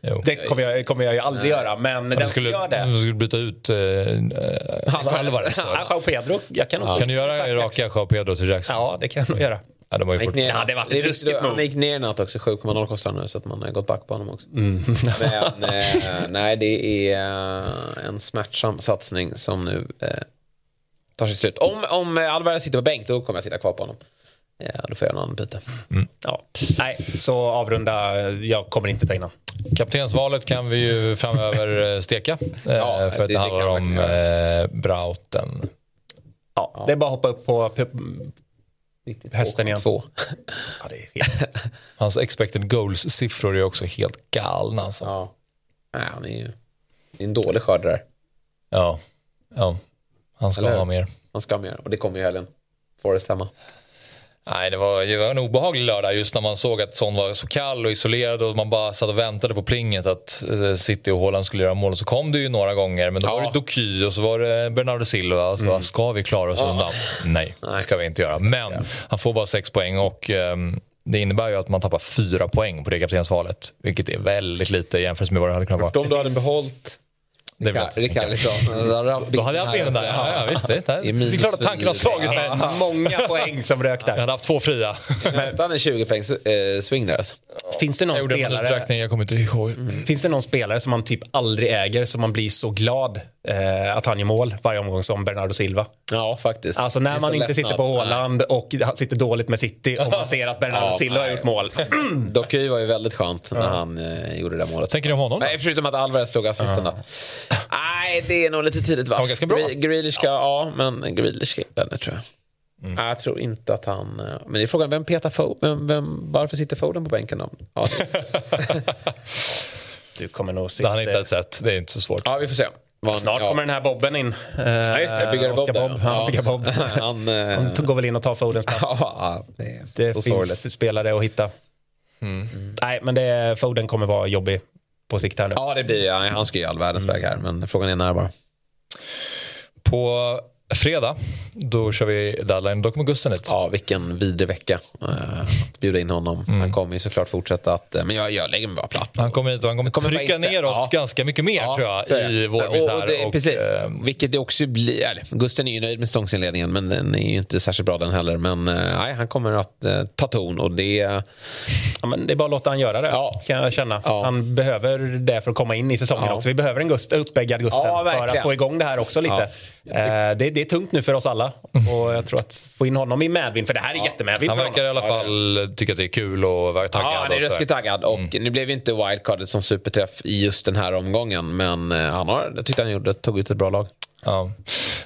[0.08, 0.22] Jo.
[0.26, 1.60] Det kommer jag, kommer jag ju aldrig Nej.
[1.60, 2.86] göra, men den skulle, som gör det...
[2.86, 5.62] Du skulle byta ut eh, eh Alvarez.
[5.90, 6.40] Joao Pedro.
[6.48, 6.98] Jag kan, ja.
[6.98, 8.76] kan du göra raka Pedro till Jackson?
[8.76, 9.60] Ja, det kan jag nog göra.
[9.94, 10.36] Ja, de har ju fort...
[10.36, 13.38] ner, det hade varit ett ruskigt Han gick ner något också, 7,0 kostar nu så
[13.38, 14.48] att man har gått back på honom också.
[14.56, 14.84] Mm.
[15.60, 15.84] Men eh,
[16.30, 20.10] nej, det är eh, en smärtsam satsning som nu eh,
[21.16, 21.58] tar sig slut.
[21.58, 23.96] Om, om Alvarez sitter på bänk då kommer jag sitta kvar på honom.
[24.58, 25.60] Ja, då får jag en annan byte.
[25.92, 26.08] Mm.
[26.26, 26.42] Ja.
[26.78, 28.30] Nej, så avrunda.
[28.32, 29.38] Jag kommer inte ta in honom.
[29.76, 32.38] Kaptensvalet kan vi ju framöver steka.
[32.66, 35.70] ja, för att det, det handlar om eh, Brauten.
[36.56, 37.70] Ja, ja, det är bara att hoppa upp på
[39.32, 39.82] hästen igen.
[39.82, 40.04] Två.
[40.82, 41.56] ja, det är helt...
[41.96, 44.82] Hans expected goals-siffror är också helt galna.
[44.82, 45.06] Alltså.
[45.06, 45.34] Ja.
[45.94, 46.52] Nej, han är ju
[47.18, 48.04] det är en dålig skörd där.
[48.70, 49.00] Ja.
[49.56, 49.78] ja,
[50.34, 50.78] han ska Eller?
[50.78, 51.08] ha mer.
[51.32, 52.48] Han ska ha mer och det kommer ju helgen.
[53.02, 53.50] Forest hemma.
[54.46, 57.34] Nej, det var, det var en obehaglig lördag just när man såg att Son var
[57.34, 61.12] så kall och isolerad och man bara satt och väntade på plinget att eh, City
[61.12, 61.96] och Haaland skulle göra mål.
[61.96, 63.36] Så kom det ju några gånger, men då ja.
[63.36, 65.48] var det Doky och så var det Bernardo Silva.
[65.48, 65.82] Och så mm.
[65.82, 66.70] Ska vi klara oss ja.
[66.70, 66.92] undan?
[67.26, 68.40] Nej, det ska vi inte göra.
[68.40, 72.48] Men han får bara sex poäng och um, det innebär ju att man tappar fyra
[72.48, 73.74] poäng på det kaptensvalet.
[73.84, 76.04] Vilket är väldigt lite jämfört med vad det hade kunnat vara.
[76.04, 77.00] Om du hade behållit
[77.64, 78.54] det är Rikarlisson.
[79.32, 80.04] Då hade jag haft in den där.
[80.04, 82.50] Ja, ja, visst, det, är det är klart att tanken har slagit mig.
[82.80, 84.14] Många poäng som rök där.
[84.14, 84.96] Jag hade haft två fria.
[85.34, 87.36] Nästan en 20 poängs eh, swing där alltså.
[87.80, 88.96] Finns det någon jag spelare...
[88.96, 89.70] Jag kommer inte ihåg.
[89.70, 90.06] Mm.
[90.06, 93.98] Finns det någon spelare som man typ aldrig äger som man blir så glad eh,
[93.98, 95.86] att han gör mål varje omgång som Bernardo Silva?
[96.12, 96.80] Ja, faktiskt.
[96.80, 100.48] Alltså när man inte sitter på Håland och sitter dåligt med City och man ser
[100.48, 101.72] att Bernardo ja, Silva har gjort mål.
[102.28, 104.90] Doky var ju väldigt skönt när han eh, gjorde det där målet.
[104.90, 105.40] Tänker ni om honom?
[105.40, 106.86] Nej, förutom att Alvarez slog assisten.
[106.86, 106.96] Ja.
[107.72, 109.20] Nej, det är nog lite tidigt va?
[109.20, 109.58] Var ganska bra.
[109.58, 110.72] Grealish ska, ja.
[110.78, 112.20] ja, men Grealish ska tror jag.
[112.84, 113.06] Mm.
[113.06, 114.20] Jag tror inte att han...
[114.20, 115.88] Eh, men det är frågan, vem petar Foden?
[115.88, 117.50] Vem, varför sitter Foden på bänken då?
[117.74, 117.88] Ja,
[120.18, 120.84] du kommer nog se...
[120.84, 121.62] Det har han inte ens sett.
[121.64, 122.22] Det är inte så svårt.
[122.26, 122.66] Ja, vi får se.
[123.02, 123.48] Man, Snart ja.
[123.48, 124.36] kommer den här Bobben in.
[124.58, 125.30] Ja, just det.
[125.32, 125.74] Byggare Bob.
[125.74, 126.00] Bob.
[126.04, 126.30] Ja.
[126.34, 126.68] Ja, Bob.
[126.68, 128.84] han, han går väl in och tar Fodens plats.
[129.00, 130.72] Ja, det, det finns sorgligt.
[130.72, 131.50] spelare att hitta.
[132.22, 132.48] Mm.
[132.54, 132.76] Mm.
[132.82, 134.62] Nej, men det, Foden kommer vara jobbig
[135.08, 135.54] på sikt här nu.
[135.58, 137.14] Ja, det blir ja, Han ska ju all världens mm.
[137.14, 138.30] väg här, men frågan är när bara.
[139.84, 140.40] På
[140.74, 141.16] fredag,
[141.54, 142.82] då kör vi deadline.
[142.82, 143.48] Då kommer Gusten hit.
[143.50, 144.80] Ja, vilken vidrig vecka.
[145.04, 145.10] Uh,
[145.80, 146.46] bjuda in honom.
[146.48, 146.62] Mm.
[146.62, 147.96] Han kommer ju såklart fortsätta att...
[147.96, 149.10] Uh, men jag, jag lägger mig bara platt.
[149.16, 151.00] Han kommer hit och han kommer, kommer trycka ner oss ja.
[151.00, 153.08] ganska mycket mer ja, tror jag i vår misär.
[153.08, 153.60] Det, och, precis.
[153.60, 155.04] Uh, Vilket det också blir...
[155.04, 158.12] Eller, Gusten är ju nöjd med säsongsinledningen men den är ju inte särskilt bra den
[158.12, 158.38] heller.
[158.38, 161.22] Men nej, han kommer att ta ton och det...
[162.02, 163.42] Ja, men det är bara att låta han göra det ja.
[163.46, 164.02] kan jag känna.
[164.04, 166.50] Han behöver det för att komma in i säsongen också.
[166.50, 169.50] Vi behöver en Gust, uppeggad Gusten för att få igång det här också lite.
[169.86, 171.52] Det, det är tungt nu för oss alla.
[171.72, 174.06] Och jag tror att få in honom i medvind, för det här är ja.
[174.06, 177.14] jättemedvind Han verkar i alla fall tycka att det är kul och vara taggad.
[177.14, 178.04] Ja, han är ruskigt taggad.
[178.04, 178.44] Och mm.
[178.44, 181.56] nu blev inte wildcardet som superträff i just den här omgången.
[181.58, 183.88] Men eh, han har, jag tyckte han gjorde, tog ut ett bra lag.
[184.26, 184.52] Ja.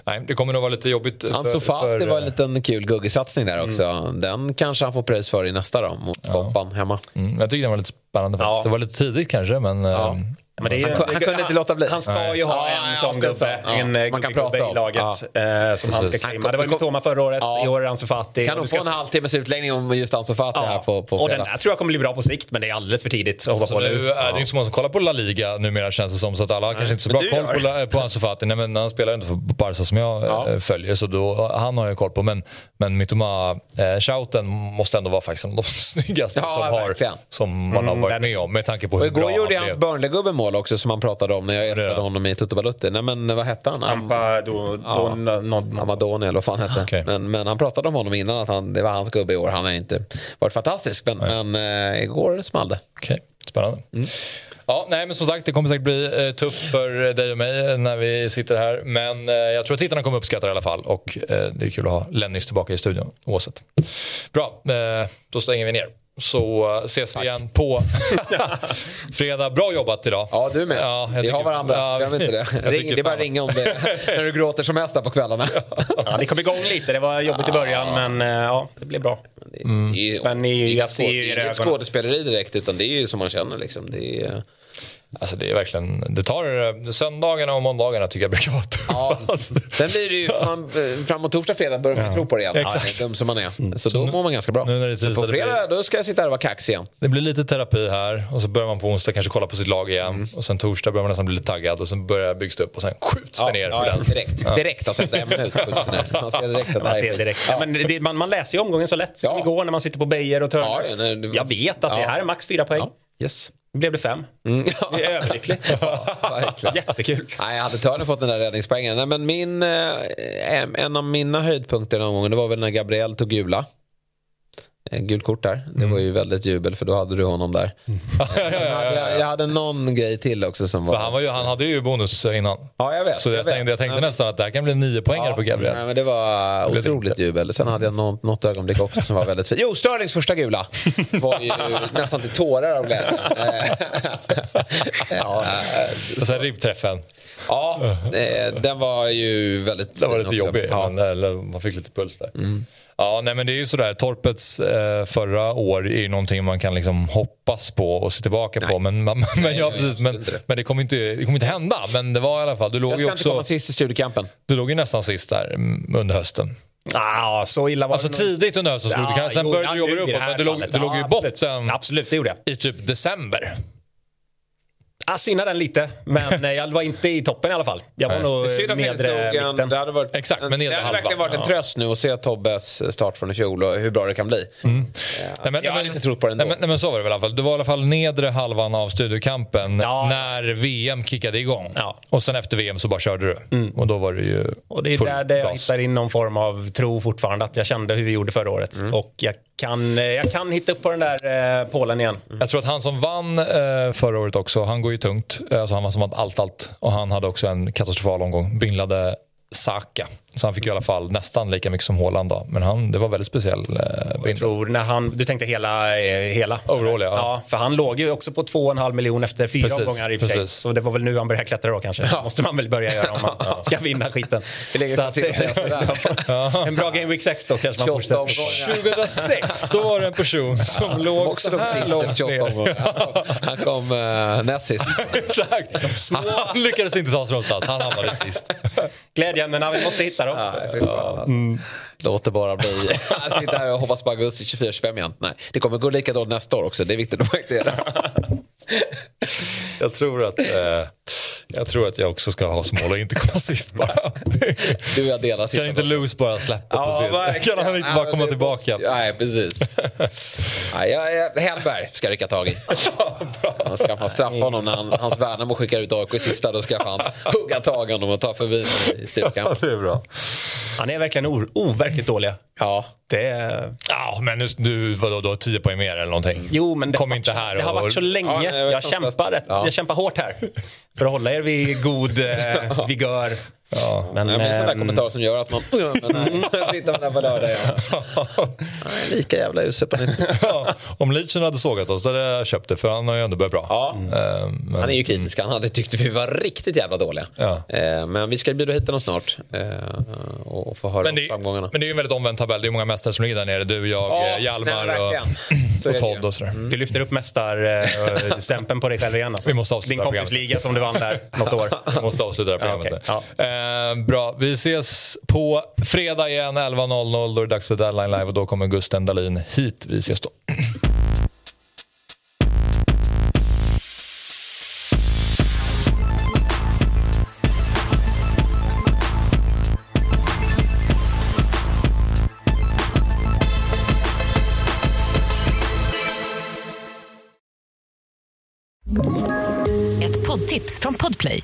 [0.03, 1.25] Nej, det kommer nog vara lite jobbigt.
[1.25, 3.84] Ansu Fati var en liten kul guggesatsning där också.
[3.84, 4.21] Mm.
[4.21, 6.34] Den kanske han får pröjs för i nästa då, mot ja.
[6.34, 6.99] Bompan hemma.
[7.13, 8.57] Mm, jag tycker den var lite spännande faktiskt.
[8.57, 8.63] Ja.
[8.63, 9.84] Det var lite tidigt kanske, men...
[9.84, 10.17] Ja.
[10.58, 11.88] Eh, men det är, han, han, kunde inte låta bli.
[11.88, 15.03] Han ska ju ha ja, en sån gubbe, ja, en man kan prata i laget
[15.34, 15.70] ja.
[15.70, 16.51] eh, som han ska claima.
[16.51, 17.66] Det var ju Mitoma förra året, ja.
[17.66, 18.45] i år är det Ansu Fati.
[18.45, 21.43] Kan nog få en halvtimmes utläggning om just Ansu Fati här på, på Och den
[21.43, 23.53] där tror jag kommer bli bra på sikt, men det är alldeles för tidigt att
[23.53, 24.10] hoppa på nu.
[24.10, 26.43] Är det inte så många som kollar på La Liga numera känns det som, så
[26.43, 28.45] att alla har kanske inte så bra koll på, på Ansu Fati.
[28.45, 31.88] Nej, men han spelar inte för Barca som jag eh, följer, så då, han har
[31.88, 32.24] jag koll på.
[32.24, 32.43] Men,
[32.78, 36.95] men Mitoma-shouten eh, måste ändå vara faktiskt en av de snyggaste som, har,
[37.30, 39.36] som man har mm, varit med om, med tanke på hur bra han blev.
[39.36, 42.35] Igår gjorde hans Burnley-gubbe mål också, som han pratade om när jag gästade honom i
[42.35, 42.89] Tutu Balutti.
[42.89, 43.83] Nej men vad hette han?
[45.79, 46.83] Amadoni eller vad fan hette.
[46.83, 47.03] Okay.
[47.05, 49.49] Men, men han pratade om honom innan att han, det var hans gubbe i år.
[49.49, 50.05] Han har inte
[50.39, 51.55] varit fantastisk men, men
[51.93, 52.79] äh, igår small det.
[53.01, 53.17] Okay.
[53.47, 53.83] Spännande.
[53.93, 54.07] Mm.
[54.69, 57.77] Ja, nej, men som sagt, det kommer säkert bli eh, tufft för dig och mig
[57.77, 58.81] när vi sitter här.
[58.85, 60.81] Men eh, jag tror att tittarna kommer uppskatta det i alla fall.
[60.85, 63.63] Och eh, det är kul att ha Lennis tillbaka i studion oavsett.
[64.33, 65.87] Bra, eh, då stänger vi ner
[66.18, 67.24] så ses Tack.
[67.24, 67.82] vi igen på
[69.13, 69.49] fredag.
[69.49, 70.28] Bra jobbat idag.
[70.32, 70.78] Ja, du med.
[70.78, 72.43] Ja, vi har varandra, ja, glöm inte det.
[72.70, 75.47] Ring, det är bara att ringa om det när du gråter som mest på kvällarna.
[76.05, 79.01] ja, ni kom igång lite, det var jobbigt i början men eh, ja, det blev
[79.01, 79.20] bra.
[79.61, 79.93] Mm.
[79.93, 82.99] Det är, men ni, jag ser ju det är inget skådespeleri direkt utan det är
[82.99, 83.89] ju som man känner liksom.
[83.91, 84.43] Det är,
[85.20, 89.51] Alltså det är verkligen, det tar söndagarna och måndagarna tycker jag brukar vara tuffast.
[89.55, 90.72] Ja, sen blir det ju, man,
[91.05, 92.14] framåt torsdag, fredag börjar man ja.
[92.14, 92.55] tro på det igen.
[92.55, 92.99] Exakt.
[92.99, 93.60] dum som man är.
[93.60, 93.78] Mm.
[93.78, 94.66] Så, så då mår man ganska bra.
[94.66, 96.88] Nu när det så på fredag då ska jag sitta här och vara kaxig igen.
[96.99, 99.68] Det blir lite terapi här och så börjar man på onsdag kanske kolla på sitt
[99.68, 100.08] lag igen.
[100.08, 100.28] Mm.
[100.36, 102.76] Och sen torsdag börjar man nästan bli lite taggad och sen börjar byggs det upp
[102.76, 103.70] och sen skjuts ja, det ner.
[103.70, 104.41] Ja, direkt.
[104.45, 104.55] Ja.
[104.55, 105.53] Direkt alltså efter en minut.
[106.14, 107.39] Man ser direkt att man ser direkt.
[107.49, 107.60] Ja.
[107.60, 110.05] men det, man, man läser ju omgången så lätt som igår när man sitter på
[110.05, 111.26] Beijer och Törner.
[111.26, 112.89] Ja, jag vet att det här är max fyra poäng.
[113.20, 114.26] Yes blev det fem.
[114.45, 114.65] Mm.
[114.91, 115.57] Jag är överlycklig.
[115.82, 117.28] ja, Jättekul.
[117.39, 118.97] Nej, hade Törner fått den där räddningspoängen.
[118.97, 123.15] Nej, men min, eh, en av mina höjdpunkter någon gång det var väl när Gabriel
[123.15, 123.65] tog gula.
[124.91, 125.61] Gult kort där.
[125.73, 125.91] Det mm.
[125.91, 127.73] var ju väldigt jubel för då hade du honom där.
[127.85, 127.99] Mm.
[128.95, 130.95] jag, jag, hade någon grej till också som var...
[130.95, 132.57] han, var ju, han hade ju bonus innan.
[132.77, 133.19] Ja, jag vet.
[133.19, 135.35] Så jag, jag tänkte, jag tänkte nästan att det här kan bli nio poängare ja,
[135.35, 135.73] på Gabriel.
[135.73, 137.53] Nej, men det var det otroligt jubel.
[137.53, 139.61] Sen hade jag något, något ögonblick också som var väldigt fint.
[139.61, 140.67] Jo, Störlings första gula
[141.11, 141.51] var ju
[141.93, 143.19] nästan till tårar av glädje.
[145.09, 145.45] ja.
[146.17, 146.99] Och sen ribbträffen.
[147.47, 147.97] Ja,
[148.61, 150.65] den var ju väldigt Den var lite jobbig.
[150.69, 150.77] Ja.
[150.77, 152.31] Man, eller, man fick lite puls där.
[152.35, 152.65] Mm.
[152.97, 153.93] Ja, nej, men det är ju sådär.
[153.93, 158.59] Torpets eh, förra år är ju någonting man kan liksom hoppas på och se tillbaka
[158.59, 158.69] nej.
[158.69, 158.79] på.
[158.79, 161.77] Men, men, nej, ja, precis, men, men, det kommer inte, det kommer inte hända.
[161.93, 162.71] Men det var i alla fall.
[162.71, 164.27] Du låg Jag ska ju också, inte komma sist i studiekampen.
[164.45, 166.55] Du låg ju nästan sist där mm, under hösten.
[166.93, 168.91] Ah, så illa var alltså det tidigt under hösten.
[168.91, 170.19] Ja, sen började du jobba uppåt.
[170.19, 171.69] Men du låg, du låg ju i botten.
[171.69, 172.53] Absolut, det gjorde jag.
[172.53, 173.57] I typ december.
[175.10, 177.82] Jag synnade den lite, men eh, jag var inte i toppen i alla fall.
[177.95, 179.70] Jag var nog nedre mitten.
[179.70, 182.93] Det hade, varit, Exakt, men det hade verkligen varit en tröst nu att se Tobbes
[182.93, 184.45] start från i fjol och hur bra det kan bli.
[184.64, 184.86] Mm.
[185.20, 186.45] Ja, nej, men, jag hade inte trott på det ändå.
[186.45, 187.36] Nej, men, men så var det väl i alla fall.
[187.36, 190.08] Det var i alla fall nedre halvan av studiokampen ja.
[190.10, 191.74] när VM kickade igång.
[191.76, 191.97] Ja.
[192.10, 193.58] Och sen efter VM så bara körde du.
[193.58, 193.70] Mm.
[193.70, 196.38] Och då var det ju Och det är där, där jag hittar in någon form
[196.38, 197.45] av tro fortfarande.
[197.45, 198.78] Att jag kände hur vi gjorde förra året.
[198.78, 198.93] Mm.
[198.93, 202.18] Och jag kan, jag kan hitta upp på den där eh, pålen igen.
[202.28, 202.39] Mm.
[202.39, 203.45] Jag tror att han som vann eh,
[203.93, 205.39] förra året också, han går ju tungt.
[205.51, 206.73] Eh, alltså han var som att allt, allt.
[206.79, 208.59] Och han hade också en katastrofal omgång.
[208.59, 209.15] Binglade
[209.51, 210.07] Saka.
[210.38, 212.45] Så han fick i alla fall nästan lika mycket som Haaland då.
[212.49, 215.99] Men han, det var väldigt speciell eh, jag tror när han, Du tänkte hela?
[215.99, 216.59] Eh, hela.
[216.65, 217.07] Overall ja.
[217.07, 217.41] ja.
[217.47, 220.51] För han låg ju också på 2,5 miljoner efter fyra precis, omgångar i precis.
[220.51, 222.09] Så det var väl nu han började klättra då kanske.
[222.11, 222.23] Ja.
[222.23, 223.59] måste man väl börja göra om man ja.
[223.65, 224.41] ska vinna skiten.
[224.95, 225.17] Så att,
[226.27, 226.67] ja.
[226.67, 228.75] En bra Game Week 6 då kanske man fortsätter.
[228.75, 232.43] 2006 då var det en person som ja, låg som också låg sist efter 28
[232.43, 232.75] omgångar.
[233.41, 234.85] Han kom uh, näst sist.
[235.13, 235.69] Exakt.
[236.11, 237.65] Han lyckades inte ta sig någonstans.
[237.67, 238.53] Han hamnade sist.
[239.13, 240.38] Glädjeämnena vi måste hitta dem.
[240.38, 241.28] Ja, alltså.
[241.28, 241.59] mm.
[241.97, 242.69] Låt det bara bli.
[243.39, 245.13] Sitter här och hoppas på augusti 24-25 igen.
[245.19, 246.86] Nej, det kommer gå likadant nästa år också.
[246.86, 247.69] Det är viktigt att poängtera.
[249.80, 250.45] jag tror att eh,
[251.47, 254.11] jag tror att jag också ska ha mål och inte komma sist bara.
[254.95, 258.11] Du och jag delar Kan inte Loose bara släppa ja, på Kan han inte bara
[258.11, 258.77] komma tillbaka?
[258.77, 259.53] Nej, precis.
[260.73, 262.57] Nej, jag, Hellberg ska rycka tag i.
[263.65, 266.51] Han ska fan straffa honom när han, hans Värnamo skickar ut AIK i sista.
[266.51, 266.99] Då ska han
[267.33, 268.65] hugga tag i honom och ta förbi
[269.03, 269.45] i styrkan.
[269.49, 270.03] Ja, det är bra.
[270.78, 272.36] Han är verkligen overkligt dåliga.
[272.59, 272.86] Ja.
[273.09, 273.73] Det...
[273.89, 276.47] Ja, men nu, du, vadå, du har 10 poäng mer eller någonting?
[276.51, 278.30] Jo, men det, Kom inte här det har varit så länge.
[278.30, 279.63] Ja, jag, jag kämpar, rätt, ja.
[279.65, 280.36] jag kämpar hårt här
[280.97, 283.32] för att hålla er vid god eh, vigör.
[283.70, 284.05] Ja.
[284.13, 285.61] Men, ja, men sån där ehm, kommentar som gör att man...
[286.72, 287.59] sitter man där på lördag igen.
[289.11, 290.20] lika jävla usel på nytt.
[290.41, 293.24] ja, om Leachen hade sågat oss då hade jag köpt det för han har ju
[293.24, 293.65] ändå börjat bra.
[293.70, 293.95] Ja.
[293.97, 294.09] Mm.
[294.72, 294.82] Men...
[294.82, 295.39] Han är ju kritisk.
[295.39, 297.28] Han hade tyckt vi var riktigt jävla dåliga.
[297.36, 297.61] Ja.
[297.70, 299.38] Ehm, men vi ska bjuda hit honom snart
[300.45, 301.70] och få höra men det, framgångarna.
[301.72, 302.61] Men det är ju en väldigt omvänd tabell.
[302.61, 303.63] Det är många mästare som ligger där nere.
[303.63, 306.51] Du, jag, ja, Hjalmar nej, och, och Todd och sådär.
[306.51, 306.70] Mm.
[306.70, 309.49] Du lyfter upp mästarstämpeln på dig själv igen alltså.
[309.49, 311.70] Vi måste avsluta Din kompisliga som du vann där något år.
[311.95, 313.05] Vi måste avsluta det här programmet.
[313.07, 314.36] Ja, okay eh, bra.
[314.39, 317.36] Vi ses på fredag igen 11.00.
[317.36, 319.86] Då är det dags för Deadline Live och då kommer Gusten Dahlin hit.
[319.89, 320.30] Vi ses då.
[340.01, 341.43] Ett poddtips från Podplay.